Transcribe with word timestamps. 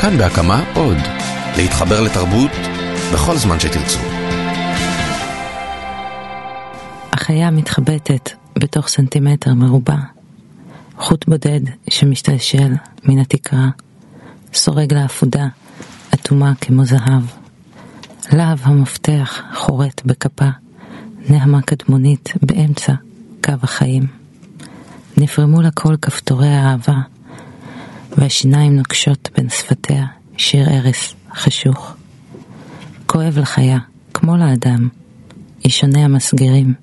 כאן 0.00 0.18
בהקמה 0.18 0.64
עוד. 0.74 0.96
להתחבר 1.56 2.00
לתרבות 2.00 2.50
בכל 3.14 3.36
זמן 3.36 3.60
שתרצו. 3.60 3.98
החיה 7.12 7.50
מתחבטת 7.50 8.30
בתוך 8.58 8.88
סנטימטר 8.88 9.54
מרובע. 9.54 9.96
חוט 10.98 11.28
בודד 11.28 11.60
שמשתלשל 11.90 12.72
מן 13.04 13.18
התקרה, 13.18 13.68
סורג 14.54 14.94
לעפודה, 14.94 15.48
אטומה 16.14 16.52
כמו 16.60 16.84
זהב. 16.84 17.22
להב 18.32 18.58
המפתח 18.62 19.42
חורט 19.54 20.02
בכפה, 20.04 20.48
נעמה 21.28 21.62
קדמונית 21.62 22.32
באמצע 22.42 22.92
קו 23.44 23.52
החיים. 23.62 24.06
נפרמו 25.16 25.62
לה 25.62 25.70
כל 25.70 25.96
כפתורי 26.02 26.48
האהבה, 26.48 26.98
והשיניים 28.16 28.76
נוקשות 28.76 29.28
בין 29.36 29.48
שפתיה, 29.48 30.06
שיר 30.36 30.68
ערש 30.70 31.14
חשוך. 31.34 31.94
כואב 33.06 33.38
לחיה, 33.38 33.78
כמו 34.14 34.36
לאדם, 34.36 34.88
אישוני 35.64 36.04
המסגרים, 36.04 36.74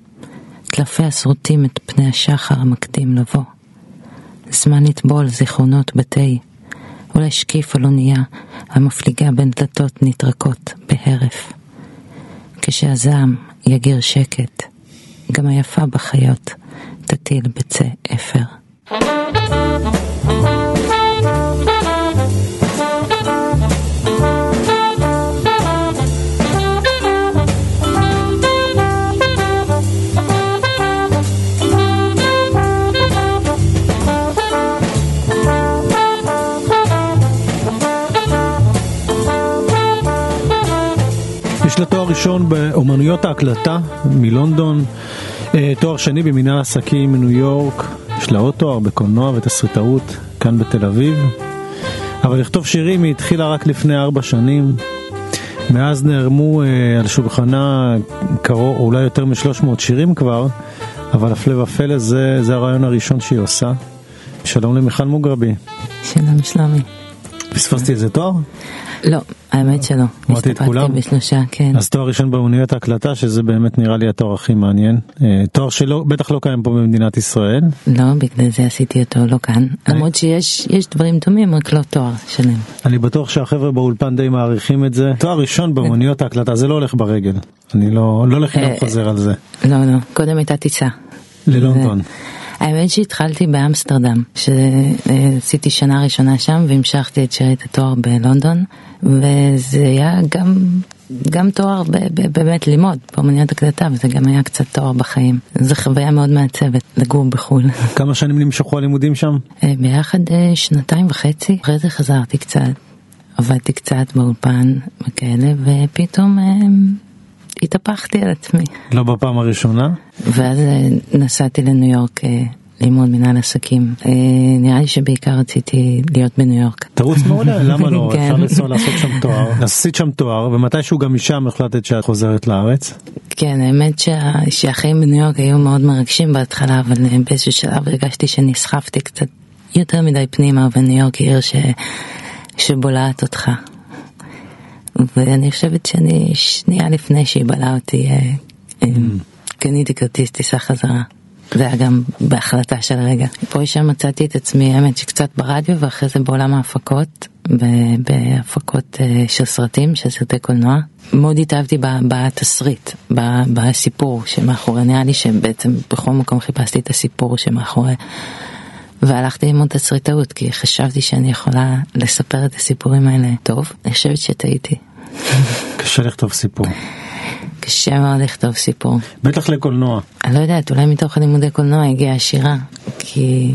טלפי 0.64 1.04
השרוטים 1.04 1.64
את 1.64 1.80
פני 1.86 2.08
השחר 2.08 2.54
המקדים 2.60 3.16
לבוא. 3.16 3.44
זמן 4.50 4.84
לטבול 4.84 5.28
זיכרונות 5.28 5.96
בתי, 5.96 6.38
ולהשקיף 7.14 7.76
על 7.76 7.84
אונייה 7.84 8.22
המפליגה 8.70 9.30
בין 9.32 9.50
דלתות 9.50 10.02
נטרקות 10.02 10.74
בהרף. 10.88 11.52
כשהזעם 12.62 13.36
יגיר 13.66 14.00
שקט, 14.00 14.62
גם 15.32 15.46
היפה 15.46 15.86
בחיות 15.86 16.50
תטיל 17.06 17.42
בצא 17.56 17.84
אפר. 18.14 18.44
לה 41.78 41.84
תואר 41.84 42.08
ראשון 42.08 42.48
באומנויות 42.48 43.24
ההקלטה 43.24 43.78
מלונדון, 44.04 44.84
אה, 45.54 45.72
תואר 45.80 45.96
שני 45.96 46.22
במנהל 46.22 46.60
עסקים 46.60 47.12
מניו 47.12 47.30
יורק, 47.30 47.84
יש 48.18 48.32
לה 48.32 48.38
עוד 48.38 48.54
תואר 48.54 48.78
בקולנוע 48.78 49.32
ותסריטאות 49.34 50.16
כאן 50.40 50.58
בתל 50.58 50.84
אביב, 50.84 51.14
אבל 52.24 52.40
לכתוב 52.40 52.66
שירים 52.66 53.02
היא 53.02 53.10
התחילה 53.10 53.48
רק 53.48 53.66
לפני 53.66 53.96
ארבע 53.96 54.22
שנים, 54.22 54.76
מאז 55.70 56.04
נערמו 56.04 56.62
אה, 56.62 56.66
על 57.00 57.06
שולחנה 57.06 57.96
קרוב, 58.42 58.76
אולי 58.76 59.00
יותר 59.00 59.24
משלוש 59.24 59.62
מאות 59.62 59.80
שירים 59.80 60.14
כבר, 60.14 60.46
אבל 61.12 61.32
הפלא 61.32 61.62
ופלא 61.62 61.98
זה, 61.98 62.38
זה 62.42 62.54
הרעיון 62.54 62.84
הראשון 62.84 63.20
שהיא 63.20 63.38
עושה. 63.38 63.72
שלום 64.44 64.76
למיכל 64.76 65.04
מוגרבי. 65.04 65.54
שלום 66.02 66.42
שלומי. 66.42 67.07
פספסתי 67.58 67.92
איזה 67.92 68.10
תואר? 68.10 68.32
לא, 69.04 69.18
האמת 69.52 69.82
שלא. 69.82 70.04
אמרתי 70.30 70.50
את 70.50 70.58
כולם? 70.58 70.94
בשלושה, 70.94 71.40
כן. 71.50 71.76
אז 71.76 71.88
תואר 71.88 72.06
ראשון 72.06 72.30
באמנויות 72.30 72.72
ההקלטה, 72.72 73.14
שזה 73.14 73.42
באמת 73.42 73.78
נראה 73.78 73.96
לי 73.96 74.08
התואר 74.08 74.34
הכי 74.34 74.54
מעניין. 74.54 74.98
אה, 75.22 75.42
תואר 75.52 75.68
שלא, 75.68 76.04
בטח 76.08 76.30
לא 76.30 76.38
קיים 76.42 76.62
פה 76.62 76.70
במדינת 76.70 77.16
ישראל. 77.16 77.60
לא, 77.86 78.04
בגלל 78.18 78.50
זה 78.50 78.62
עשיתי 78.66 79.00
אותו 79.00 79.20
לא 79.26 79.38
כאן. 79.42 79.66
למרות 79.88 80.14
שיש 80.14 80.66
יש 80.70 80.86
דברים 80.86 81.18
דומים, 81.26 81.54
רק 81.54 81.72
לא 81.72 81.80
תואר 81.90 82.12
שלם. 82.28 82.56
אני 82.86 82.98
בטוח 82.98 83.28
שהחבר'ה 83.28 83.72
באולפן 83.72 84.16
די 84.16 84.28
מעריכים 84.28 84.84
את 84.84 84.94
זה. 84.94 85.12
תואר 85.18 85.38
ראשון 85.38 85.74
באמנויות 85.74 86.22
ההקלטה, 86.22 86.54
זה 86.54 86.68
לא 86.68 86.74
הולך 86.74 86.94
ברגל. 86.94 87.34
אני 87.74 87.90
לא, 87.90 88.26
לא 88.28 88.40
לחינם 88.40 88.64
אה, 88.64 88.76
חוזר 88.80 89.08
על 89.08 89.16
זה. 89.16 89.32
לא, 89.64 89.84
לא, 89.84 89.98
קודם 90.12 90.36
הייתה 90.36 90.56
טיסה. 90.56 90.88
ללונדון. 91.46 92.00
האמת 92.60 92.90
שהתחלתי 92.90 93.46
באמסטרדם, 93.46 94.22
שעשיתי 94.34 95.70
שנה 95.70 96.02
ראשונה 96.02 96.38
שם 96.38 96.64
והמשכתי 96.68 97.24
את 97.24 97.32
שארית 97.32 97.62
התואר 97.64 97.94
בלונדון, 97.94 98.64
וזה 99.02 99.78
היה 99.78 100.20
גם, 100.28 100.54
גם 101.30 101.50
תואר 101.50 101.82
ב- 101.82 101.90
ב- 101.90 102.32
באמת 102.32 102.66
ללמוד 102.66 102.98
באמניות 103.16 103.52
הקלטה, 103.52 103.88
וזה 103.92 104.08
גם 104.08 104.26
היה 104.28 104.42
קצת 104.42 104.64
תואר 104.72 104.92
בחיים. 104.92 105.38
זו 105.60 105.74
חוויה 105.74 106.10
מאוד 106.10 106.30
מעצבת 106.30 106.82
לגור 106.96 107.24
בחו"ל. 107.24 107.70
כמה 107.96 108.14
שנים 108.14 108.38
נמשכו 108.38 108.78
הלימודים 108.78 109.14
שם? 109.14 109.36
אה, 109.62 109.74
ביחד 109.78 110.18
אה, 110.30 110.50
שנתיים 110.54 111.06
וחצי, 111.06 111.58
אחרי 111.62 111.78
זה 111.78 111.88
חזרתי 111.88 112.38
קצת, 112.38 112.60
עבדתי 113.36 113.72
קצת 113.72 114.12
באולפן 114.14 114.74
וכאלה, 115.08 115.52
ופתאום 115.64 116.38
אה, 116.38 116.44
התהפכתי 117.62 118.22
על 118.22 118.30
עצמי. 118.30 118.64
לא 118.92 119.02
בפעם 119.02 119.38
הראשונה. 119.38 119.88
ואז 120.26 120.58
אה, 120.58 120.88
נסעתי 121.14 121.62
לניו 121.62 121.98
יורק 121.98 122.24
אה, 122.24 122.42
ללמוד 122.80 123.08
מנהל 123.08 123.36
עסקים. 123.36 123.94
אה, 124.06 124.10
נראה 124.60 124.80
לי 124.80 124.86
שבעיקר 124.86 125.30
רציתי 125.30 126.02
להיות 126.14 126.32
בניו 126.38 126.62
יורק. 126.62 126.88
תרוץ 126.94 127.18
מעולה, 127.26 127.62
למה 127.72 127.90
לא? 127.90 128.10
כן. 128.12 128.20
אפשר 128.20 128.36
לנסוע 128.36 128.68
לעשות 128.68 128.94
שם 128.98 129.20
תואר. 129.20 129.52
עשית 129.64 129.94
שם 129.94 130.10
תואר, 130.10 130.50
ומתישהו 130.50 130.98
גם 130.98 131.14
משם 131.14 131.46
החלטת 131.46 131.84
שאת 131.84 132.04
חוזרת 132.04 132.46
לארץ. 132.46 132.94
כן, 133.30 133.60
האמת 133.60 133.98
שה, 133.98 134.32
שהחיים 134.50 135.00
בניו 135.00 135.24
יורק 135.24 135.38
היו 135.38 135.58
מאוד 135.58 135.80
מרגשים 135.80 136.32
בהתחלה, 136.32 136.80
אבל 136.80 136.94
באיזשהו 137.24 137.52
שלב 137.52 137.88
הרגשתי 137.88 138.26
שנסחפתי 138.26 139.00
קצת 139.00 139.26
יותר 139.74 140.02
מדי 140.02 140.24
פנימה, 140.30 140.68
וניו 140.76 140.98
יורק 140.98 141.14
היא 141.14 141.30
עיר 141.30 141.40
שבולעת 142.56 143.22
אותך. 143.22 143.50
ואני 145.16 145.50
חושבת 145.50 145.86
שאני 145.86 146.30
שנייה 146.34 146.88
לפני 146.88 147.26
שהיא 147.26 147.44
בלעה 147.44 147.74
אותי, 147.74 148.06
אה, 148.10 148.20
אה, 148.82 148.88
קניתי 149.58 149.94
כרטיס 149.94 150.30
טיסה 150.30 150.58
חזרה. 150.58 151.02
זה 151.54 151.66
היה 151.66 151.76
גם 151.76 152.02
בהחלטה 152.20 152.82
של 152.82 152.98
הרגע. 152.98 153.26
פה 153.48 153.62
ושם 153.62 153.86
מצאתי 153.86 154.24
את 154.24 154.36
עצמי, 154.36 154.74
האמת 154.74 154.96
שקצת 154.96 155.30
ברדיו 155.36 155.80
ואחרי 155.80 156.08
זה 156.08 156.20
בעולם 156.20 156.54
ההפקות, 156.54 157.28
בהפקות 157.98 158.96
אה, 159.00 159.24
של 159.28 159.44
סרטים, 159.44 159.94
של 159.94 160.10
סרטי 160.10 160.38
קולנוע. 160.38 160.78
מאוד 161.12 161.38
התאהבתי 161.38 161.78
בתסריט, 162.08 162.90
בסיפור 163.54 164.22
שמאחורי, 164.26 164.84
נראה 164.84 165.04
לי 165.04 165.14
שבעצם 165.14 165.74
בכל 165.90 166.10
מקום 166.10 166.40
חיפשתי 166.40 166.78
את 166.78 166.90
הסיפור 166.90 167.36
שמאחורי. 167.38 167.94
והלכתי 169.02 169.46
ללמוד 169.46 169.68
תסריטאות 169.68 170.32
כי 170.32 170.52
חשבתי 170.52 171.00
שאני 171.00 171.30
יכולה 171.30 171.76
לספר 171.94 172.46
את 172.46 172.54
הסיפורים 172.54 173.08
האלה 173.08 173.28
טוב. 173.42 173.72
אני 173.84 173.92
חושבת 173.92 174.16
שטעיתי. 174.16 174.74
קשה 175.76 176.02
לכתוב 176.02 176.32
סיפור. 176.32 176.66
קשה 177.60 178.00
מאוד 178.00 178.20
לכתוב 178.20 178.52
סיפור. 178.52 178.98
בטח 179.22 179.48
לקולנוע. 179.48 180.00
אני 180.24 180.34
לא 180.34 180.38
יודעת, 180.38 180.70
אולי 180.70 180.86
מתוך 180.86 181.16
הלימודי 181.16 181.50
קולנוע 181.50 181.86
הגיעה 181.86 182.14
השירה, 182.14 182.56
כי 182.98 183.54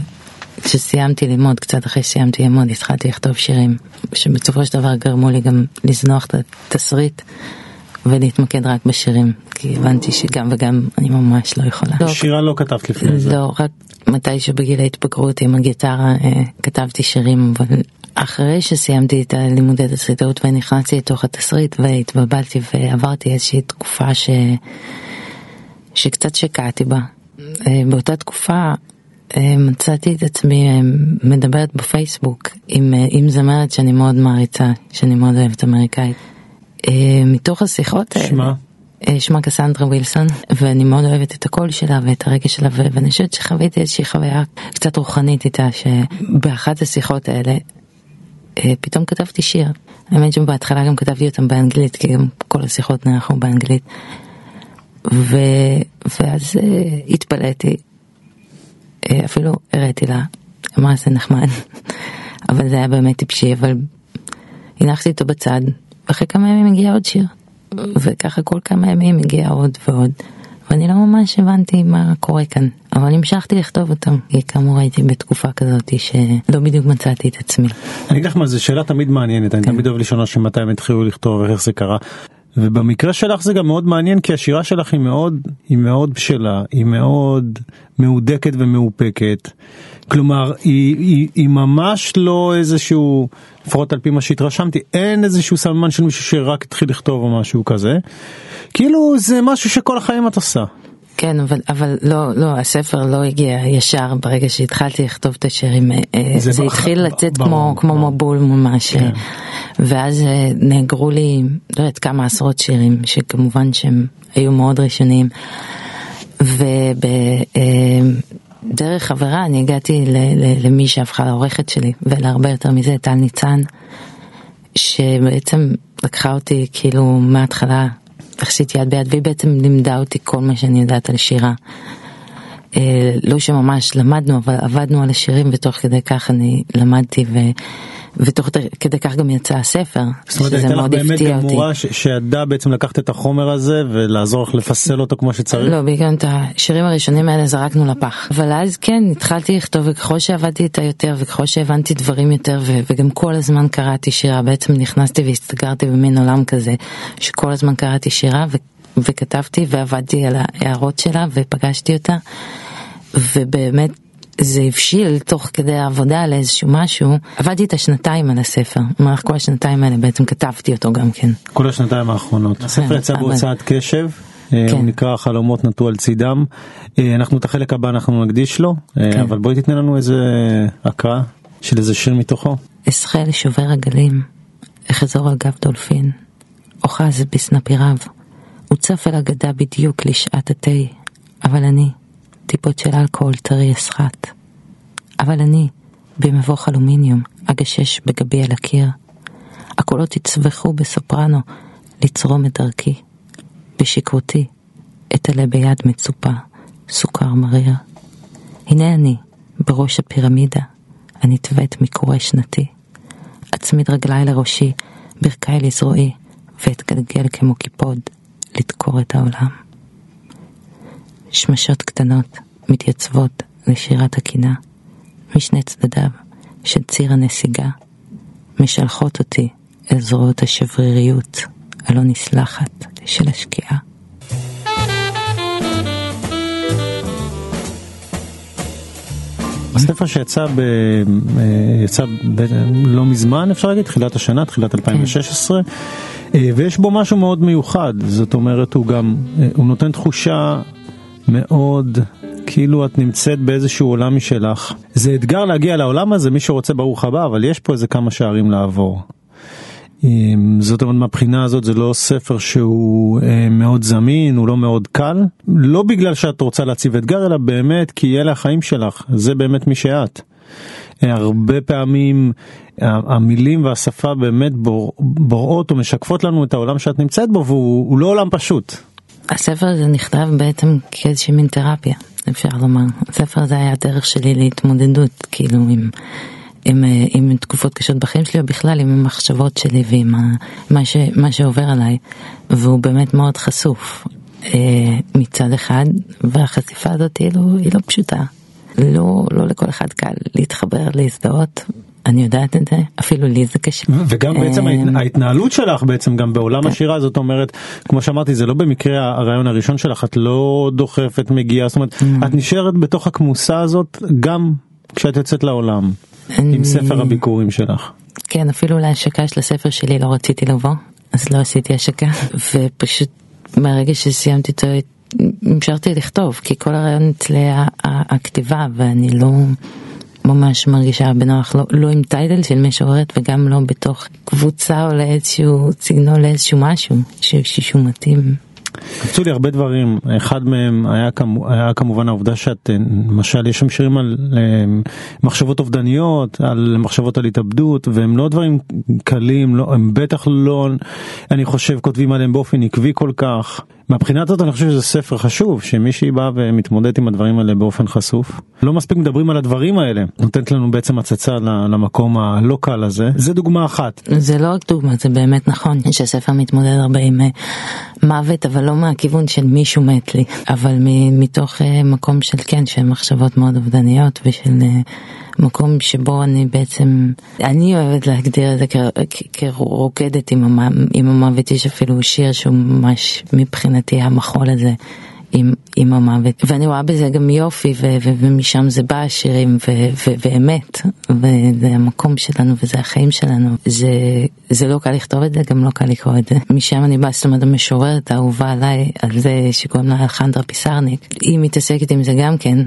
כשסיימתי 0.64 1.28
ללמוד, 1.28 1.60
קצת 1.60 1.86
אחרי 1.86 2.04
שסיימתי 2.04 2.44
ללמוד, 2.44 2.70
התחלתי 2.72 3.08
לכתוב 3.08 3.38
שירים, 3.38 3.78
שבסופו 4.14 4.66
של 4.66 4.80
דבר 4.80 4.96
גרמו 4.96 5.30
לי 5.30 5.42
גם 5.42 5.66
לזנוח 5.84 6.26
את 6.26 6.36
התסריט 6.68 7.22
ולהתמקד 8.06 8.68
רק 8.68 8.86
בשירים, 8.86 9.34
כי 9.56 9.76
הבנתי 9.76 10.12
שגם 10.12 10.48
וגם 10.52 10.88
אני 10.98 11.10
ממש 11.10 11.58
לא 11.58 11.68
יכולה. 11.68 11.96
לא, 12.02 12.08
שירה 12.08 12.42
לא 12.42 12.54
כתבת 12.58 12.90
לפני 12.90 13.20
זה. 13.20 13.32
לא, 13.36 13.54
רק 13.60 13.72
מתי 14.08 14.40
שבגיל 14.40 14.80
ההתבגרות 14.80 15.42
עם 15.42 15.56
הגיטרה 15.56 16.16
אה, 16.24 16.44
כתבתי 16.64 17.04
שירים, 17.04 17.54
אבל 17.60 17.82
אחרי 18.16 18.62
שסיימתי 18.62 19.22
את 19.22 19.34
הלימודי 19.34 19.88
תסריטאות 19.88 20.46
ונכנסתי 20.46 20.98
לתוך 20.98 21.24
התסריט 21.24 21.76
והתבלבלתי 21.80 22.60
ועברתי 22.74 23.34
איזושהי 23.34 23.62
תקופה 23.62 24.14
ש... 24.14 24.30
שקצת 25.96 26.36
שקעתי 26.36 26.86
בה. 26.86 27.00
אה, 27.40 27.82
באותה 27.90 28.16
תקופה 28.16 28.74
אה, 29.38 29.56
מצאתי 29.58 30.16
את 30.16 30.24
עצמי 30.24 30.70
אה, 30.70 30.80
מדברת 31.24 31.70
בפייסבוק 31.76 32.50
עם, 32.68 32.94
עם 33.10 33.30
זמרת 33.30 33.72
שאני 33.72 33.92
מאוד 33.92 34.16
מעריצה, 34.16 34.72
שאני 34.92 35.16
מאוד 35.16 35.36
אוהבת 35.36 35.64
אמריקאית. 35.64 36.18
מתוך 37.26 37.62
השיחות 37.62 38.16
האלה. 38.16 38.28
שמה? 38.28 38.54
שמה 39.20 39.42
קסנדרה 39.42 39.88
ווילסון, 39.88 40.28
ואני 40.52 40.84
מאוד 40.84 41.06
אוהבת 41.06 41.36
את 41.36 41.46
הקול 41.46 41.72
שלה 41.72 42.00
ואת 42.04 42.28
הרגש 42.28 42.56
שלה, 42.56 42.70
ואני 42.72 43.10
חושבת 43.10 43.34
שחוויתי 43.34 43.82
איזושהי 43.82 44.06
חוויה 44.06 44.44
קצת 44.74 44.98
רוחנית 44.98 45.46
איתה, 45.46 45.68
שבאחת 45.72 46.82
השיחות 46.82 47.30
האלה 47.30 47.58
פתאום 48.82 49.06
כתבתי 49.06 49.42
שיר. 49.42 49.68
האמת 50.10 50.34
שבהתחלה 50.34 50.86
גם 50.86 50.96
כתבתי 50.96 51.28
אותם 51.28 51.48
באנגלית, 51.48 51.96
כי 51.96 52.08
גם 52.08 52.28
כל 52.48 52.62
השיחות 52.62 53.06
נערכו 53.06 53.36
באנגלית. 53.36 53.84
ו... 55.14 55.38
ואז 56.20 56.56
אה, 56.64 57.00
התפלאתי, 57.10 57.76
אה, 59.12 59.26
אפילו 59.26 59.54
הראיתי 59.74 60.06
לה, 60.06 60.22
אמרה 60.80 60.96
זה 60.96 61.12
נחמד, 61.12 61.48
אבל 62.50 62.70
זה 62.70 62.76
היה 62.76 62.88
באמת 62.88 63.18
טיפשי, 63.18 63.54
אבל 63.54 63.78
הנחתי 64.80 65.10
אותו 65.10 65.26
בצד, 65.26 65.62
ואחרי 66.08 66.28
כמה 66.28 66.50
ימים 66.50 66.74
הגיע 66.74 66.94
עוד 66.94 67.06
שיר. 67.06 67.26
וככה 67.76 68.42
כל 68.42 68.60
כמה 68.66 68.92
ימים 68.92 69.20
הגיע 69.20 69.50
עוד 69.50 69.78
ועוד. 69.88 70.12
ואני 70.74 70.88
לא 70.88 70.94
ממש 70.94 71.40
הבנתי 71.40 71.84
מה 71.84 72.14
קורה 72.20 72.46
כאן, 72.46 72.68
אבל 72.96 73.14
המשכתי 73.14 73.56
לכתוב 73.56 73.90
אותם, 73.90 74.18
כי 74.30 74.42
כאמור 74.42 74.80
הייתי 74.80 75.04
בתקופה 75.04 75.52
כזאת 75.52 75.94
שלא 75.98 76.60
בדיוק 76.60 76.86
מצאתי 76.86 77.30
את 77.30 77.38
עצמי. 77.40 77.68
אני 78.10 78.20
אגיד 78.20 78.26
לך 78.26 78.38
מה, 78.38 78.46
זו 78.46 78.64
שאלה 78.64 78.84
תמיד 78.84 79.10
מעניינת, 79.10 79.56
אני 79.56 79.64
כן. 79.64 79.72
תמיד 79.72 79.88
אוהב 79.88 80.00
לשאול 80.00 80.20
אנשים 80.20 80.44
מתי 80.44 80.62
הם 80.62 80.70
התחילו 80.70 81.04
לכתוב 81.04 81.42
ואיך 81.42 81.64
זה 81.64 81.74
קרה. 81.74 81.98
ובמקרה 82.58 83.14
שלך 83.14 83.42
זה 83.42 83.54
גם 83.54 83.68
מאוד 83.68 83.88
מעניין 83.88 84.20
כי 84.20 84.34
השירה 84.34 84.64
שלך 84.64 84.94
היא 84.94 85.00
מאוד 85.00 85.48
היא 85.70 85.78
מאוד 85.78 86.14
בשלה 86.14 86.64
היא 86.72 86.86
מאוד 86.86 87.60
מהודקת 87.98 88.54
ומאופקת 88.58 89.50
כלומר 90.10 90.52
היא, 90.64 90.96
היא, 90.98 91.28
היא 91.36 91.48
ממש 91.48 92.14
לא 92.18 92.54
איזשהו 92.58 93.30
לפחות 93.68 93.94
על 93.94 94.00
פי 94.00 94.10
מה 94.10 94.22
שהתרשמתי 94.22 94.80
אין 94.94 95.24
איזשהו 95.24 95.58
סממן 95.58 95.92
של 95.92 96.04
מישהו 96.04 96.24
שרק 96.24 96.64
התחיל 96.64 96.90
לכתוב 96.90 97.24
או 97.24 97.40
משהו 97.40 97.66
כזה 97.66 97.98
כאילו 98.74 99.14
זה 99.18 99.40
משהו 99.44 99.70
שכל 99.70 99.98
החיים 99.98 100.28
את 100.28 100.36
עושה. 100.36 100.64
כן, 101.18 101.40
אבל, 101.40 101.60
אבל 101.70 101.98
לא, 102.02 102.36
לא, 102.36 102.58
הספר 102.58 103.06
לא 103.06 103.24
הגיע 103.24 103.68
ישר 103.68 104.16
ברגע 104.16 104.50
שהתחלתי 104.50 105.04
לכתוב 105.04 105.36
את 105.40 105.46
השירים, 105.46 105.92
אה, 105.92 105.98
זה 106.34 106.40
זה, 106.40 106.52
זה 106.52 106.64
בח- 106.64 106.74
התחיל 106.74 107.02
לצאת 107.02 107.38
ברור, 107.38 107.50
כמו, 107.52 107.76
כמו 107.76 107.94
ברור. 108.12 108.12
מבול 108.12 108.38
ממש, 108.38 108.94
כן. 108.96 109.10
ואז 109.80 110.22
אה, 110.22 110.50
נאגרו 110.56 111.10
לי, 111.12 111.42
לא 111.78 111.84
יודעת, 111.84 112.00
כמה 112.00 112.26
עשרות 112.26 112.60
שירים, 112.60 112.98
שכמובן 113.06 113.74
שהם 113.74 114.06
היו 114.36 114.52
מאוד 114.52 114.80
ראשוניים, 114.80 115.30
ובדרך 118.66 119.04
חברה 119.04 119.46
אני 119.46 119.60
הגעתי 119.60 120.06
למי 120.64 120.88
שהפכה 120.88 121.26
לעורכת 121.26 121.70
שלי, 121.70 121.94
ולהרבה 122.02 122.50
יותר 122.50 122.72
מזה, 122.72 122.96
טל 123.02 123.14
ניצן, 123.14 123.62
שבעצם 124.76 125.74
לקחה 126.04 126.34
אותי 126.34 126.68
כאילו 126.74 127.06
מההתחלה, 127.06 127.88
יחסית 128.42 128.76
יד 128.76 128.90
ביד, 128.90 129.08
והיא 129.10 129.22
בעצם 129.22 129.58
לימדה 129.62 129.98
אותי 129.98 130.20
כל 130.24 130.40
מה 130.40 130.56
שאני 130.56 130.82
יודעת 130.82 131.10
על 131.10 131.18
שירה. 131.18 131.54
אה, 132.78 133.16
לא 133.24 133.40
שממש 133.40 133.96
למדנו, 133.96 134.38
אבל 134.38 134.56
עבדנו 134.62 135.04
על 135.04 135.10
השירים 135.10 135.50
ותוך 135.52 135.76
כדי 135.76 136.02
כך 136.02 136.30
אני 136.30 136.64
למדתי 136.76 137.26
ו... 137.34 137.40
ותוך 138.18 138.50
כדי 138.80 139.00
כך 139.00 139.16
גם 139.16 139.30
יצא 139.30 139.58
הספר, 139.58 140.04
זאת 140.30 140.40
אומרת 140.40 140.52
שזה 140.52 140.58
הייתה 140.58 140.74
לך 140.74 140.80
מאוד 140.80 140.92
באמת 140.92 141.12
הפתיע 141.12 141.36
אותי. 141.36 141.48
מורה 141.48 141.74
שידעה 141.74 142.46
בעצם 142.46 142.72
לקחת 142.72 143.00
את 143.00 143.10
החומר 143.10 143.50
הזה 143.50 143.84
ולעזור 143.90 144.44
לך 144.44 144.56
לפסל 144.56 145.02
אותו 145.02 145.18
כמו 145.18 145.34
שצריך. 145.34 145.72
לא, 145.72 145.82
בעיקר 145.82 146.10
את 146.14 146.26
השירים 146.28 146.86
הראשונים 146.86 147.30
האלה 147.30 147.46
זרקנו 147.46 147.86
לפח. 147.86 148.28
אבל 148.32 148.52
אז 148.52 148.78
כן, 148.78 149.04
התחלתי 149.12 149.58
לכתוב, 149.58 149.88
וככל 149.88 150.20
שעבדתי 150.20 150.64
איתה 150.64 150.84
יותר, 150.84 151.16
וככל 151.18 151.46
שהבנתי 151.46 151.94
דברים 151.94 152.32
יותר, 152.32 152.60
ו- 152.62 152.80
וגם 152.90 153.10
כל 153.10 153.34
הזמן 153.34 153.68
קראתי 153.68 154.12
שירה, 154.12 154.42
בעצם 154.42 154.74
נכנסתי 154.74 155.22
והסתגרתי 155.22 155.86
במין 155.86 156.18
עולם 156.18 156.46
כזה, 156.46 156.76
שכל 157.20 157.52
הזמן 157.52 157.76
קראתי 157.76 158.10
שירה, 158.10 158.46
ו- 158.50 158.73
וכתבתי 158.98 159.66
ועבדתי 159.70 160.26
על 160.26 160.36
ההערות 160.38 161.00
שלה, 161.00 161.26
ופגשתי 161.34 161.94
אותה, 161.94 162.18
ובאמת... 163.14 163.90
זה 164.42 164.62
הבשיל 164.62 165.20
תוך 165.20 165.50
כדי 165.54 165.76
העבודה 165.76 166.22
על 166.22 166.34
איזשהו 166.34 166.68
משהו, 166.72 167.18
עבדתי 167.38 167.64
את 167.64 167.74
השנתיים 167.74 168.30
על 168.30 168.40
הספר, 168.40 168.80
במהלך 169.00 169.22
כל 169.24 169.36
השנתיים 169.36 169.84
האלה 169.84 169.98
בעצם 169.98 170.26
כתבתי 170.26 170.72
אותו 170.72 170.94
גם 170.94 171.12
כן. 171.12 171.30
כל 171.54 171.70
השנתיים 171.70 172.10
האחרונות. 172.10 172.64
הספר 172.64 172.96
יצא 172.96 173.16
בהוצאת 173.16 173.62
קשב, 173.66 174.10
אה, 174.54 174.66
כן. 174.70 174.76
הוא 174.76 174.84
נקרא 174.84 175.18
חלומות 175.18 175.64
נטו 175.64 175.88
על 175.88 175.96
צידם. 175.96 176.46
אה, 177.00 177.16
אנחנו 177.16 177.38
את 177.38 177.46
החלק 177.46 177.74
הבא 177.74 177.90
אנחנו 177.90 178.26
נקדיש 178.26 178.60
לו, 178.60 178.76
אה, 178.98 179.12
כן. 179.14 179.20
אבל 179.20 179.38
בואי 179.38 179.56
תתני 179.56 179.76
לנו 179.76 179.98
איזה 179.98 180.16
הקראה 180.84 181.22
של 181.62 181.78
איזה 181.78 181.94
שיר 181.94 182.14
מתוכו. 182.14 182.56
אשחה 182.90 183.24
לשובר 183.24 183.70
הגלים, 183.70 184.22
אחזור 184.92 185.30
על 185.30 185.36
גב 185.44 185.54
דולפין, 185.62 186.12
אוחז 186.84 187.26
בסנפיריו, 187.32 187.96
הוצף 188.74 189.08
אל 189.08 189.16
הגדה 189.16 189.54
בדיוק 189.54 190.06
לשעת 190.06 190.50
התה, 190.50 190.72
אבל 191.44 191.64
אני, 191.64 191.90
טיפות 192.46 192.80
של 192.80 192.96
אלכוהול 192.96 193.34
טרי 193.34 193.74
אסחט. 193.74 194.28
אבל 195.20 195.42
אני, 195.42 195.68
במבוך 196.20 196.70
אלומיניום, 196.70 197.22
אגשש 197.46 198.00
בגבי 198.06 198.44
על 198.44 198.52
הקיר. 198.52 198.88
הקולות 199.78 200.16
יצווחו 200.16 200.74
בסופרנו, 200.74 201.40
לצרום 202.04 202.46
את 202.46 202.62
דרכי. 202.62 202.94
בשכרותי, 203.80 204.48
אתעלה 205.16 205.48
ביד 205.48 205.78
מצופה, 205.86 206.32
סוכר 206.90 207.34
מריר. 207.34 207.74
הנה 208.68 208.94
אני, 208.94 209.16
בראש 209.60 210.00
הפירמידה, 210.00 210.62
הנתווית 211.22 211.82
מקורה 211.82 212.20
שנתי. 212.20 212.66
אצמיד 213.56 213.90
רגליי 213.90 214.26
לראשי, 214.26 214.72
ברכיי 215.22 215.60
לזרועי, 215.60 216.12
ואתגלגל 216.68 217.28
כמו 217.34 217.56
קיפוד, 217.56 218.00
לדקור 218.58 219.02
את 219.02 219.16
העולם. 219.16 219.48
שמשות 221.32 221.82
קטנות 221.82 222.38
מתייצבות 222.70 223.44
לשירת 223.68 224.18
הקינה, 224.18 224.54
משני 225.36 225.64
צדדיו 225.64 226.10
של 226.64 226.84
ציר 226.84 227.14
הנסיגה, 227.14 227.70
משלחות 228.60 229.20
אותי 229.20 229.50
אל 229.92 230.00
זרועות 230.00 230.44
השבריריות 230.44 231.42
הלא 231.86 232.02
נסלחת 232.04 232.86
של 233.06 233.30
השקיעה. 233.30 233.78
הספר 239.76 240.06
שיצא 240.06 240.46
ב... 240.46 240.60
אה, 240.60 241.84
יצא 241.84 242.06
ב... 242.36 242.42
לא 242.86 243.06
מזמן 243.06 243.52
אפשר 243.52 243.68
להגיד, 243.68 243.86
תחילת 243.86 244.16
השנה, 244.16 244.46
תחילת 244.46 244.76
2016, 244.76 245.58
אה, 245.58 245.64
ויש 246.34 246.78
בו 246.78 246.92
משהו 246.92 247.18
מאוד 247.18 247.42
מיוחד, 247.42 247.94
זאת 248.06 248.34
אומרת 248.34 248.74
הוא 248.74 248.86
גם, 248.86 249.16
אה, 249.40 249.48
הוא 249.56 249.66
נותן 249.66 249.92
תחושה 249.92 250.62
מאוד 251.28 252.00
כאילו 252.46 252.86
את 252.86 252.98
נמצאת 252.98 253.40
באיזשהו 253.40 253.88
עולם 253.88 254.16
משלך. 254.16 254.74
זה 254.94 255.16
אתגר 255.16 255.46
להגיע 255.46 255.78
לעולם 255.78 256.14
הזה, 256.14 256.32
מי 256.32 256.40
שרוצה 256.40 256.74
ברוך 256.74 257.04
הבא, 257.04 257.26
אבל 257.26 257.44
יש 257.44 257.60
פה 257.60 257.74
איזה 257.74 257.88
כמה 257.88 258.12
שערים 258.12 258.52
לעבור. 258.52 259.02
אמ, 260.04 260.62
זאת 260.62 260.82
אומרת 260.82 260.96
מהבחינה 260.96 261.44
הזאת 261.44 261.64
זה 261.64 261.74
לא 261.74 261.94
ספר 261.94 262.38
שהוא 262.38 263.22
אה, 263.22 263.50
מאוד 263.50 263.84
זמין, 263.84 264.38
הוא 264.38 264.48
לא 264.48 264.58
מאוד 264.58 264.88
קל, 264.92 265.18
לא 265.48 265.84
בגלל 265.84 266.14
שאת 266.14 266.42
רוצה 266.42 266.66
להציב 266.66 266.96
אתגר, 266.96 267.26
אלא 267.26 267.38
באמת 267.38 267.92
כי 267.92 268.22
אלה 268.22 268.32
החיים 268.32 268.62
שלך, 268.62 269.04
זה 269.14 269.36
באמת 269.36 269.68
מי 269.68 269.76
שאת. 269.76 270.22
הרבה 271.12 271.62
פעמים 271.62 272.34
המילים 272.82 273.66
והשפה 273.66 274.16
באמת 274.16 274.54
בור, 274.54 274.94
בוראות 275.00 275.72
או 275.72 275.76
משקפות 275.76 276.24
לנו 276.24 276.44
את 276.44 276.54
העולם 276.54 276.80
שאת 276.80 277.00
נמצאת 277.00 277.30
בו 277.32 277.46
והוא 277.46 277.90
הוא 277.90 278.00
לא 278.00 278.08
עולם 278.08 278.30
פשוט. 278.32 278.76
הספר 279.30 279.68
הזה 279.68 279.88
נכתב 279.88 280.28
בעצם 280.38 280.78
כאיזושהי 280.92 281.34
מין 281.34 281.48
תרפיה, 281.48 281.96
אפשר 282.30 282.50
לומר. 282.62 282.86
הספר 283.10 283.42
הזה 283.42 283.56
היה 283.56 283.72
הדרך 283.72 284.06
שלי 284.06 284.36
להתמודדות, 284.36 285.28
כאילו 285.32 285.58
עם, 285.58 285.90
עם, 286.66 286.84
עם 287.10 287.38
תקופות 287.38 287.74
קשות 287.74 287.98
בחיים 287.98 288.26
שלי, 288.26 288.40
או 288.40 288.46
בכלל 288.46 288.80
עם 288.80 288.92
המחשבות 288.92 289.58
שלי 289.58 289.84
ועם 289.90 290.16
ה, 290.16 290.20
מה, 290.70 290.86
ש, 290.86 290.98
מה 291.16 291.32
שעובר 291.32 291.64
עליי, 291.64 291.98
והוא 292.50 292.80
באמת 292.80 293.14
מאוד 293.14 293.38
חשוף 293.38 294.08
אה, 294.46 295.00
מצד 295.16 295.54
אחד, 295.54 295.86
והחשיפה 296.22 296.90
הזאת 296.92 297.18
היא 297.18 297.32
לא, 297.36 297.42
היא 297.58 297.72
לא 297.74 297.80
פשוטה. 297.86 298.24
לא, 298.78 299.26
לא 299.32 299.48
לכל 299.48 299.70
אחד 299.70 299.94
קל 299.94 300.14
להתחבר, 300.36 300.88
להזדהות. 300.96 301.66
אני 302.06 302.24
יודעת 302.24 302.56
את 302.56 302.68
זה, 302.72 302.78
אפילו 303.00 303.28
לי 303.28 303.46
זה 303.46 303.60
קשה. 303.60 303.86
וגם 304.08 304.34
בעצם 304.40 304.68
ההת- 304.68 304.96
ההתנהלות 304.96 305.52
שלך 305.52 305.84
בעצם 305.84 306.16
גם 306.16 306.34
בעולם 306.34 306.68
השירה 306.68 307.00
זאת 307.00 307.18
אומרת 307.18 307.52
כמו 307.90 308.02
שאמרתי 308.02 308.36
זה 308.36 308.46
לא 308.46 308.54
במקרה 308.54 309.10
הרעיון 309.18 309.48
הראשון 309.48 309.78
שלך 309.78 310.04
את 310.04 310.18
לא 310.18 310.72
דוחפת 310.76 311.32
מגיעה 311.32 311.68
זאת 311.68 311.76
אומרת 311.76 311.94
את 312.26 312.34
נשארת 312.34 312.74
בתוך 312.78 313.08
הכמוסה 313.08 313.60
הזאת 313.60 313.98
גם 314.20 314.54
כשאת 314.96 315.18
יוצאת 315.18 315.44
לעולם 315.44 315.92
עם 316.30 316.54
אני- 316.54 316.66
ספר 316.66 317.02
הביקורים 317.02 317.52
שלך. 317.52 317.92
כן, 318.28 318.50
אפילו 318.50 318.80
להשקה 318.80 319.28
של 319.28 319.40
הספר 319.40 319.70
שלי 319.70 320.00
לא 320.00 320.14
רציתי 320.14 320.46
לבוא, 320.46 320.72
אז 321.12 321.30
לא 321.30 321.38
עשיתי 321.38 321.74
השקה, 321.74 322.08
ופשוט 322.54 323.10
מהרגע 323.58 323.94
שסיימתי 323.94 324.52
אותו 324.52 324.68
המשכתי 325.46 325.96
לכתוב, 325.96 326.40
כי 326.44 326.56
כל 326.60 326.76
הרעיון 326.76 327.10
אצלי 327.10 327.46
הכתיבה, 327.84 328.68
ואני 328.76 329.10
לא 329.20 329.32
ממש 330.26 330.68
מרגישה 330.68 331.14
בנוח, 331.14 331.56
לא, 331.56 331.66
לא 331.72 331.90
עם 331.90 332.04
טייטל 332.04 332.44
של 332.44 332.62
משוררת 332.62 333.14
וגם 333.18 333.48
לא 333.48 333.60
בתוך 333.60 334.08
קבוצה 334.26 334.88
או 334.88 334.94
לאיזשהו 334.94 335.72
סגנון, 335.80 336.22
לאיזשהו 336.22 336.58
משהו 336.58 336.96
ש- 337.22 337.60
שהוא 337.60 337.86
מתאים. 337.86 338.36
קפצו 338.74 339.24
לי 339.24 339.32
הרבה 339.32 339.50
דברים 339.50 340.00
אחד 340.18 340.48
מהם 340.48 340.86
היה, 340.86 341.12
כמו, 341.12 341.50
היה 341.50 341.74
כמובן 341.74 342.08
העובדה 342.08 342.36
שאת 342.36 342.70
אה, 342.70 342.76
למשל 343.10 343.48
יש 343.48 343.60
שם 343.60 343.70
שירים 343.70 343.98
על 343.98 344.18
אה, 344.38 344.40
מחשבות 345.24 345.60
אובדניות 345.60 346.42
על 346.42 346.76
מחשבות 346.80 347.18
על 347.18 347.26
התאבדות 347.26 347.88
והם 347.88 348.18
לא 348.18 348.30
דברים 348.30 348.60
קלים 349.04 349.56
לא 349.56 349.74
הם 349.74 349.94
בטח 349.94 350.28
לא 350.28 350.70
אני 351.32 351.46
חושב 351.46 351.80
כותבים 351.80 352.12
עליהם 352.12 352.34
באופן 352.34 352.64
עקבי 352.64 352.92
כל 352.96 353.12
כך 353.18 353.62
מהבחינה 353.94 354.22
הזאת 354.22 354.42
אני 354.42 354.52
חושב 354.52 354.70
שזה 354.70 354.82
ספר 354.82 355.18
חשוב 355.18 355.62
שמישהי 355.62 356.12
באה 356.12 356.30
ומתמודדת 356.36 356.98
עם 356.98 357.08
הדברים 357.08 357.40
האלה 357.40 357.56
באופן 357.56 357.88
חשוף. 357.88 358.42
לא 358.64 358.74
מספיק 358.74 358.98
מדברים 358.98 359.30
על 359.30 359.38
הדברים 359.38 359.80
האלה 359.80 360.04
נותנת 360.20 360.52
לנו 360.52 360.72
בעצם 360.72 361.00
הצצה 361.00 361.32
למקום 361.70 362.18
הלא 362.18 362.58
קל 362.62 362.84
הזה 362.84 363.10
זה 363.16 363.34
דוגמה 363.34 363.66
אחת. 363.66 364.02
זה 364.18 364.38
לא 364.38 364.48
רק 364.48 364.62
דוגמה 364.68 364.96
זה 365.00 365.10
באמת 365.10 365.48
נכון 365.48 365.80
שהספר 365.92 366.32
מתמודד 366.32 366.78
הרבה 366.80 367.00
עם 367.00 367.22
אה, 367.22 367.28
מוות 368.04 368.46
אבל 368.46 368.64
לא 368.64 368.76
מהכיוון 368.76 369.28
של 369.28 369.46
מישהו 369.46 369.82
מת 369.82 370.16
לי 370.16 370.24
אבל 370.50 370.76
מתוך 371.12 371.62
אה, 371.62 371.84
מקום 371.84 372.22
של 372.22 372.38
כן 372.48 372.66
של 372.66 372.84
מחשבות 372.84 373.38
מאוד 373.38 373.56
אובדניות 373.56 374.20
ושל 374.26 374.60
אה, 374.62 374.82
מקום 375.40 375.80
שבו 375.80 376.24
אני 376.24 376.46
בעצם, 376.46 377.12
אני 377.44 377.76
אוהבת 377.76 378.08
להגדיר 378.08 378.54
את 378.54 378.60
זה 378.60 378.66
כרוקדת 379.34 380.32
עם, 380.32 380.60
המ, 380.60 380.86
עם 380.94 381.08
המוות, 381.08 381.52
יש 381.52 381.66
אפילו 381.66 382.04
שיר 382.04 382.32
שהוא 382.32 382.56
ממש 382.56 383.24
מבחינתי 383.34 384.02
המחול 384.02 384.50
הזה. 384.50 384.74
עם, 385.34 385.54
עם 385.76 385.94
המוות. 385.94 386.44
ואני 386.48 386.68
רואה 386.68 386.84
בזה 386.84 387.10
גם 387.10 387.30
יופי 387.30 387.74
ו, 387.82 387.98
ו, 388.04 388.10
ומשם 388.20 388.70
זה 388.70 388.84
בא 388.84 388.96
השירים 388.96 389.58
ו, 389.68 389.72
ו, 389.72 390.14
ואמת. 390.26 390.82
וזה 391.10 391.68
המקום 391.68 392.18
שלנו 392.18 392.56
וזה 392.64 392.80
החיים 392.80 393.12
שלנו. 393.12 393.50
זה, 393.66 393.90
זה 394.50 394.68
לא 394.68 394.80
קל 394.80 394.92
לכתוב 394.92 395.24
את 395.24 395.34
זה 395.34 395.42
גם 395.50 395.64
לא 395.64 395.70
קל 395.70 395.86
לקרוא 395.86 396.18
את 396.18 396.28
זה. 396.30 396.36
משם 396.50 396.84
אני 396.84 396.98
באה 396.98 397.12
זאת 397.12 397.26
אומרת 397.26 397.44
המשוררת 397.44 398.12
האהובה 398.12 398.52
עליי 398.52 398.92
על 399.02 399.20
זה 399.20 399.48
שקוראים 399.52 399.90
לה 399.90 400.02
אלחנדרה 400.02 400.44
פיסרניק. 400.44 401.16
היא 401.22 401.40
מתעסקת 401.40 401.92
עם 401.92 402.04
זה 402.04 402.14
גם 402.20 402.38
כן 402.38 402.58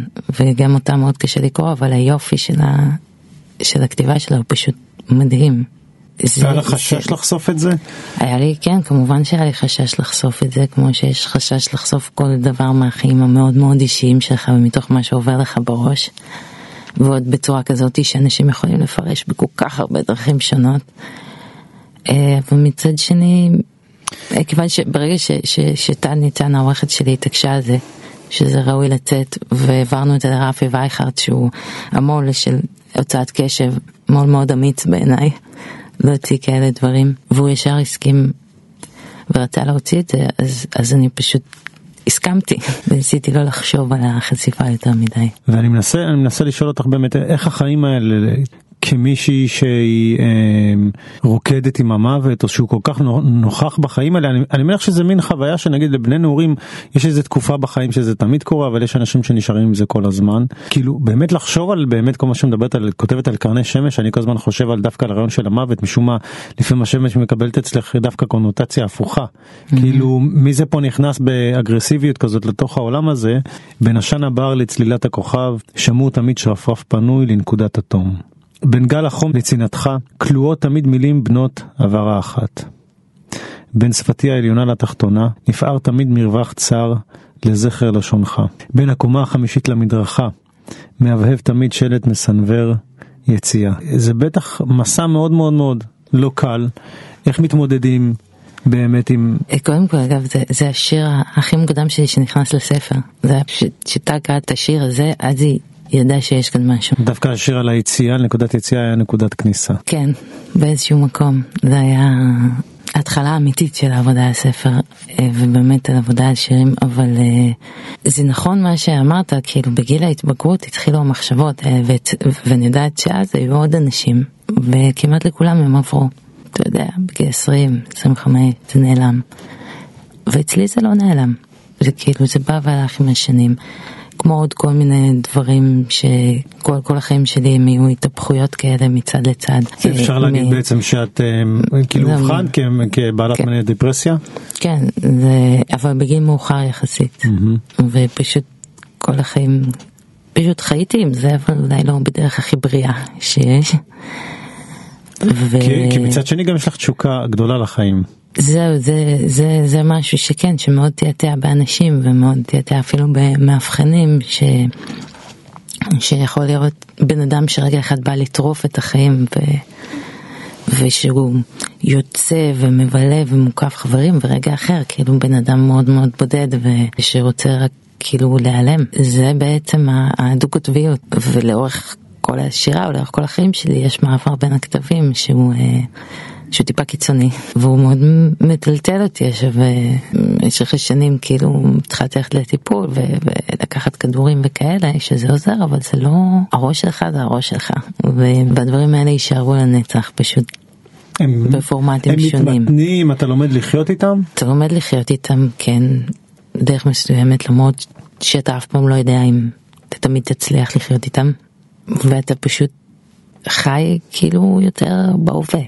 וגם 0.41 0.75
אותה 0.75 0.97
מאוד 0.97 1.17
קשה 1.17 1.41
לקרוא 1.41 1.73
אבל 1.73 1.93
היופי 1.93 2.37
של, 2.37 2.61
ה, 2.61 2.91
של 3.63 3.83
הכתיבה 3.83 4.19
שלה 4.19 4.37
הוא 4.37 4.45
פשוט 4.49 4.75
מדהים. 5.11 5.76
היה 6.37 6.53
לך 6.53 6.67
חשש 6.67 7.11
לחשוף 7.11 7.51
את 7.51 7.59
זה? 7.59 7.71
היה 8.17 8.39
לי, 8.39 8.55
כן, 8.61 8.83
כמובן 8.83 9.25
שהיה 9.25 9.45
לי 9.45 9.53
חשש 9.55 10.01
לחשוף 10.01 10.43
את 10.43 10.53
זה, 10.53 10.65
כמו 10.67 10.95
שיש 10.95 11.27
חשש 11.27 11.75
לחשוף 11.75 12.11
כל 12.15 12.37
דבר 12.41 12.73
מהחיים 12.73 13.23
המאוד 13.23 13.57
מאוד 13.57 13.81
אישיים 13.81 14.21
שלך 14.21 14.51
ומתוך 14.55 14.91
מה 14.91 15.03
שעובר 15.03 15.37
לך 15.37 15.59
בראש. 15.65 16.11
ועוד 16.97 17.31
בצורה 17.31 17.63
כזאת 17.63 18.05
שאנשים 18.05 18.49
יכולים 18.49 18.81
לפרש 18.81 19.25
בכל 19.29 19.47
כך 19.57 19.81
הרבה 19.81 20.01
דרכים 20.03 20.41
שונות. 20.41 20.83
אה, 22.09 22.39
אבל 22.39 22.61
מצד 22.61 22.99
שני, 22.99 23.51
אה, 24.33 24.45
כיוון 24.45 24.69
שברגע 24.69 25.15
שטל 25.75 26.15
ניצן 26.15 26.55
העורכת 26.55 26.91
שלי 26.91 27.13
התעקשה 27.13 27.55
על 27.55 27.63
זה, 27.63 27.77
שזה 28.31 28.61
ראוי 28.61 28.89
לצאת, 28.89 29.39
והעברנו 29.53 30.17
את 30.17 30.21
זה 30.21 30.31
לרפי 30.31 30.69
וייכרט 30.71 31.19
שהוא 31.19 31.51
המו"ל 31.91 32.33
של 32.33 32.57
הוצאת 32.97 33.31
קשב 33.31 33.73
מאוד 34.09 34.27
מאוד 34.27 34.53
אמיץ 34.53 34.87
בעיניי. 34.87 35.31
להוציא 36.07 36.39
כאלה 36.43 36.71
דברים, 36.71 37.15
והוא 37.31 37.49
ישר 37.49 37.77
הסכים 37.77 38.33
ורצה 39.35 39.65
להוציא 39.65 40.01
את 40.01 40.09
זה, 40.09 40.27
אז, 40.39 40.67
אז 40.77 40.95
אני 40.95 41.09
פשוט 41.09 41.43
הסכמתי 42.07 42.57
וניסיתי 42.89 43.33
לא 43.33 43.43
לחשוב 43.43 43.93
על 43.93 44.01
החשיפה 44.05 44.65
יותר 44.71 44.91
מדי. 44.93 45.29
ואני 45.49 45.69
מנסה, 45.69 45.99
מנסה 46.17 46.45
לשאול 46.45 46.69
אותך 46.69 46.87
באמת 46.87 47.17
איך 47.17 47.47
החיים 47.47 47.85
האלה 47.85 48.35
כמישהי 48.91 49.49
שהיא 49.49 50.19
אה, 50.19 50.25
רוקדת 51.23 51.79
עם 51.79 51.93
המוות 51.93 52.43
או 52.43 52.49
שהוא 52.49 52.69
כל 52.69 52.79
כך 52.85 53.01
נוכח 53.25 53.79
בחיים 53.79 54.17
האלה 54.17 54.31
אני, 54.31 54.41
אני 54.53 54.63
מניח 54.63 54.81
שזה 54.81 55.05
מין 55.05 55.21
חוויה 55.21 55.59
שנגיד 55.59 55.91
לבני 55.91 56.19
נעורים 56.19 56.55
יש 56.95 57.07
איזה 57.07 57.23
תקופה 57.23 57.57
בחיים 57.57 57.93
שזה 57.93 58.15
תמיד 58.15 58.43
קורה 58.43 58.69
אבל 58.69 58.83
יש 58.83 58.97
אנשים 58.97 59.23
שנשארים 59.23 59.63
עם 59.63 59.75
זה 59.75 59.87
כל 59.87 60.07
הזמן 60.07 60.45
כאילו 60.71 60.99
באמת 60.99 61.33
לחשוב 61.33 61.71
על 61.71 61.85
באמת 61.85 62.17
כל 62.17 62.27
מה 62.27 62.35
שמדברת 62.35 62.75
על 62.75 62.91
כותבת 62.97 63.29
על 63.29 63.37
קרני 63.37 63.65
שמש 63.65 64.01
אני 64.01 64.13
כל 64.13 64.21
הזמן 64.21 64.39
חושב 64.39 64.71
על 64.71 64.81
דווקא 64.81 65.05
על 65.05 65.11
הרעיון 65.11 65.31
של 65.31 65.47
המוות 65.47 65.83
משום 65.83 66.07
מה 66.07 66.17
לפעמים 66.61 66.83
השמש 66.83 67.17
מקבלת 67.17 67.59
אצלך 67.59 67.97
דווקא 67.97 68.27
קונוטציה 68.27 68.85
הפוכה 68.85 69.25
mm-hmm. 69.25 69.81
כאילו 69.81 70.19
מי 70.21 70.53
זה 70.53 70.67
פה 70.67 70.81
נכנס 70.81 71.19
באגרסיביות 71.19 72.19
כזאת 72.19 72.47
לתוך 72.47 72.79
העולם 72.79 73.09
הזה 73.09 73.39
בין 73.81 73.97
עשן 73.97 74.25
הבר 74.25 74.55
לצלילת 74.55 75.05
הכוכב 75.05 75.57
שמעו 75.77 76.11
תמיד 76.11 76.39
שרפרף 76.39 76.83
פנוי 76.89 77.27
לנקודת 77.27 77.79
אטום. 77.79 78.36
בין 78.65 78.87
גל 78.87 79.07
החום 79.07 79.33
לצנעתך, 79.35 79.91
כלואות 80.19 80.61
תמיד 80.61 80.87
מילים 80.87 81.25
בנות 81.25 81.63
עברה 81.79 82.19
אחת. 82.19 82.65
בין 83.75 83.93
שפתי 83.93 84.31
העליונה 84.31 84.65
לתחתונה, 84.65 85.29
נפער 85.49 85.79
תמיד 85.79 86.09
מרווח 86.09 86.53
צר 86.53 86.95
לזכר 87.45 87.91
לשונך. 87.91 88.43
בין 88.75 88.91
הקומה 88.91 89.23
החמישית 89.23 89.69
למדרכה, 89.69 90.29
מהבהב 91.01 91.37
תמיד 91.39 91.73
שלט 91.73 92.07
מסנוור 92.07 92.75
יציאה. 93.29 93.73
זה 93.97 94.15
בטח 94.15 94.61
מסע 94.67 95.07
מאוד 95.07 95.33
מאוד 95.33 95.53
מאוד 95.53 95.85
לא 96.13 96.31
קל, 96.35 96.69
איך 97.27 97.41
מתמודדים 97.41 98.15
באמת 98.67 99.11
עם... 99.11 99.37
קודם 99.65 99.89
כל 99.89 99.97
אגב 99.97 100.25
זה, 100.25 100.43
זה 100.51 100.69
השיר 100.69 101.07
הכי 101.37 101.57
מוקדם 101.57 101.89
שלי 101.89 102.07
שנכנס 102.07 102.55
לספר. 102.55 102.97
זה 103.23 103.33
היה 103.33 103.43
שטה 103.87 104.21
קראת 104.21 104.45
את 104.45 104.51
השיר 104.51 104.85
הזה 104.85 105.13
אז 105.19 105.41
היא 105.41 105.59
ידע 105.93 106.21
שיש 106.21 106.51
כאן 106.51 106.71
משהו. 106.71 106.97
דווקא 107.01 107.29
השיר 107.29 107.59
על 107.59 107.69
היציאה, 107.69 108.17
נקודת 108.17 108.55
יציאה 108.55 108.81
היה 108.81 108.95
נקודת 108.95 109.35
כניסה. 109.35 109.75
כן, 109.87 110.11
באיזשהו 110.55 110.99
מקום. 110.99 111.43
זה 111.63 111.81
היה 111.81 112.09
התחלה 112.95 113.37
אמיתית 113.37 113.75
של 113.75 113.93
העבודה 113.93 114.25
על 114.25 114.31
הספר, 114.31 114.71
אה, 115.19 115.29
ובאמת 115.35 115.91
על 115.91 115.97
עבודה 115.97 116.29
על 116.29 116.35
שירים, 116.35 116.75
אבל 116.83 117.17
אה, 117.17 117.53
זה 118.05 118.25
נכון 118.25 118.63
מה 118.63 118.77
שאמרת, 118.77 119.33
כאילו 119.43 119.75
בגיל 119.75 120.05
ההתבגרות 120.05 120.63
התחילו 120.63 120.99
המחשבות, 120.99 121.67
אה, 121.67 121.81
ואני 122.47 122.67
יודעת 122.67 122.99
שאז 122.99 123.31
היו 123.35 123.57
עוד 123.57 123.75
אנשים, 123.75 124.25
וכמעט 124.49 125.27
לכולם 125.27 125.57
הם 125.57 125.77
עברו. 125.77 126.09
אתה 126.53 126.69
יודע, 126.69 126.87
בגיל 126.99 127.29
20, 127.29 127.81
25, 127.97 128.55
זה 128.73 128.81
נעלם. 128.81 129.21
ואצלי 130.27 130.67
זה 130.67 130.81
לא 130.81 130.95
נעלם. 130.95 131.35
זה 131.81 131.93
כאילו, 131.93 132.27
זה 132.27 132.39
בא 132.39 132.61
והלך 132.63 133.01
עם 133.01 133.09
השנים. 133.09 133.55
כמו 134.19 134.41
עוד 134.41 134.55
כל 134.55 134.71
מיני 134.71 135.13
דברים 135.33 135.85
שכל 135.89 136.81
כל 136.83 136.97
החיים 136.97 137.27
שלי 137.27 137.49
הם 137.49 137.69
יהיו 137.69 137.89
התהפכויות 137.89 138.55
כאלה 138.55 138.89
מצד 138.89 139.27
לצד. 139.27 139.61
אפשר 139.91 140.13
אה, 140.13 140.19
להגיד 140.19 140.51
בעצם 140.51 140.83
שאת 140.83 141.21
אה, 141.21 141.85
כאילו 141.89 142.13
אובחנת 142.13 142.59
כבעלת 142.93 143.37
כן. 143.37 143.47
מניה 143.47 143.63
דיפרסיה? 143.63 144.17
כן, 144.55 144.85
אבל 145.73 145.99
בגיל 145.99 146.21
מאוחר 146.21 146.63
יחסית, 146.69 147.23
ופשוט 147.91 148.45
כל 148.99 149.19
החיים, 149.19 149.63
פשוט 150.33 150.61
חייתי 150.61 151.03
עם 151.03 151.15
זה, 151.15 151.29
אבל 151.35 151.59
אולי 151.63 151.83
לא 151.85 151.99
בדרך 151.99 152.39
הכי 152.39 152.57
בריאה 152.57 152.93
שיש. 153.21 153.73
כי 155.91 155.99
מצד 155.99 156.27
שני 156.27 156.45
גם 156.45 156.57
יש 156.57 156.69
לך 156.69 156.77
תשוקה 156.77 157.27
גדולה 157.31 157.59
לחיים. 157.59 158.03
זהו, 158.39 158.79
זה, 158.79 159.17
זה, 159.27 159.63
זה 159.65 159.83
משהו 159.83 160.19
שכן, 160.19 160.59
שמאוד 160.59 160.93
תיאטע 160.93 161.35
באנשים 161.37 162.01
ומאוד 162.03 162.39
תיאטע 162.47 162.81
אפילו 162.81 163.07
במאבחנים, 163.13 164.19
ש... 164.21 164.43
שיכול 165.99 166.45
לראות 166.45 166.87
בן 167.01 167.21
אדם 167.21 167.49
שרגע 167.49 167.79
אחד 167.79 168.01
בא 168.01 168.15
לטרוף 168.15 168.65
את 168.65 168.79
החיים 168.79 169.25
ו... 169.37 169.41
ושהוא 170.81 171.35
יוצא 171.83 172.53
ומבלה 172.55 173.23
ומוקף 173.27 173.77
חברים 173.77 174.19
ורגע 174.21 174.55
אחר 174.55 174.83
כאילו 174.89 175.19
בן 175.19 175.35
אדם 175.35 175.67
מאוד 175.67 175.91
מאוד 175.91 176.11
בודד 176.19 176.49
ושרוצה 176.99 177.57
רק 177.57 177.71
כאילו 177.99 178.39
להיעלם 178.41 178.85
זה 179.03 179.33
בעצם 179.39 179.87
הדו-קוטביות 180.19 181.01
ולאורך 181.33 181.97
כל 182.27 182.39
השירה 182.39 182.87
או 182.87 182.93
לאורך 182.93 183.11
כל 183.13 183.25
החיים 183.25 183.53
שלי 183.53 183.75
יש 183.75 184.03
מעבר 184.03 184.35
בין 184.35 184.53
הכתבים 184.53 185.15
שהוא 185.15 185.55
אה, 185.55 185.81
שהוא 186.51 186.65
טיפה 186.65 186.85
קיצוני 186.85 187.31
והוא 187.57 187.79
מאוד 187.79 187.99
מטלטל 188.41 189.03
אותי 189.03 189.25
עכשיו 189.27 189.51
במשך 190.43 190.79
שנים 190.79 191.19
כאילו 191.23 191.63
התחלתי 191.79 192.19
ללכת 192.19 192.35
לטיפול 192.35 192.89
ולקחת 192.91 193.97
כדורים 193.97 194.41
וכאלה 194.45 194.93
שזה 194.99 195.31
עוזר 195.31 195.65
אבל 195.65 195.79
זה 195.81 196.01
לא 196.01 196.11
הראש 196.53 196.81
שלך 196.81 197.05
זה 197.13 197.23
הראש 197.23 197.49
שלך 197.49 197.71
והדברים 198.05 198.95
האלה 198.95 199.11
יישארו 199.11 199.55
לנצח 199.55 200.13
פשוט. 200.15 200.45
הם, 201.21 201.51
בפורמטים 201.51 202.13
הם 202.13 202.21
שונים. 202.21 202.49
הם 202.49 202.63
מתמתנים, 202.63 203.13
אתה 203.13 203.27
לומד 203.27 203.53
לחיות 203.53 203.91
איתם? 203.91 204.21
אתה 204.35 204.47
לומד 204.47 204.73
לחיות 204.73 205.11
איתם, 205.11 205.49
כן, 205.59 205.83
דרך 206.57 206.87
מסוימת, 206.87 207.49
למרות 207.49 207.87
שאתה 208.21 208.57
אף 208.57 208.67
פעם 208.67 208.89
לא 208.89 208.95
יודע 208.95 209.23
אם 209.23 209.49
אתה 209.89 209.99
תמיד 209.99 210.23
תצליח 210.23 210.77
לחיות 210.77 211.05
איתם, 211.05 211.33
ואתה 211.89 212.35
פשוט 212.35 212.71
חי 213.49 213.99
כאילו 214.11 214.61
יותר 214.63 214.95
בהווה. 215.19 215.61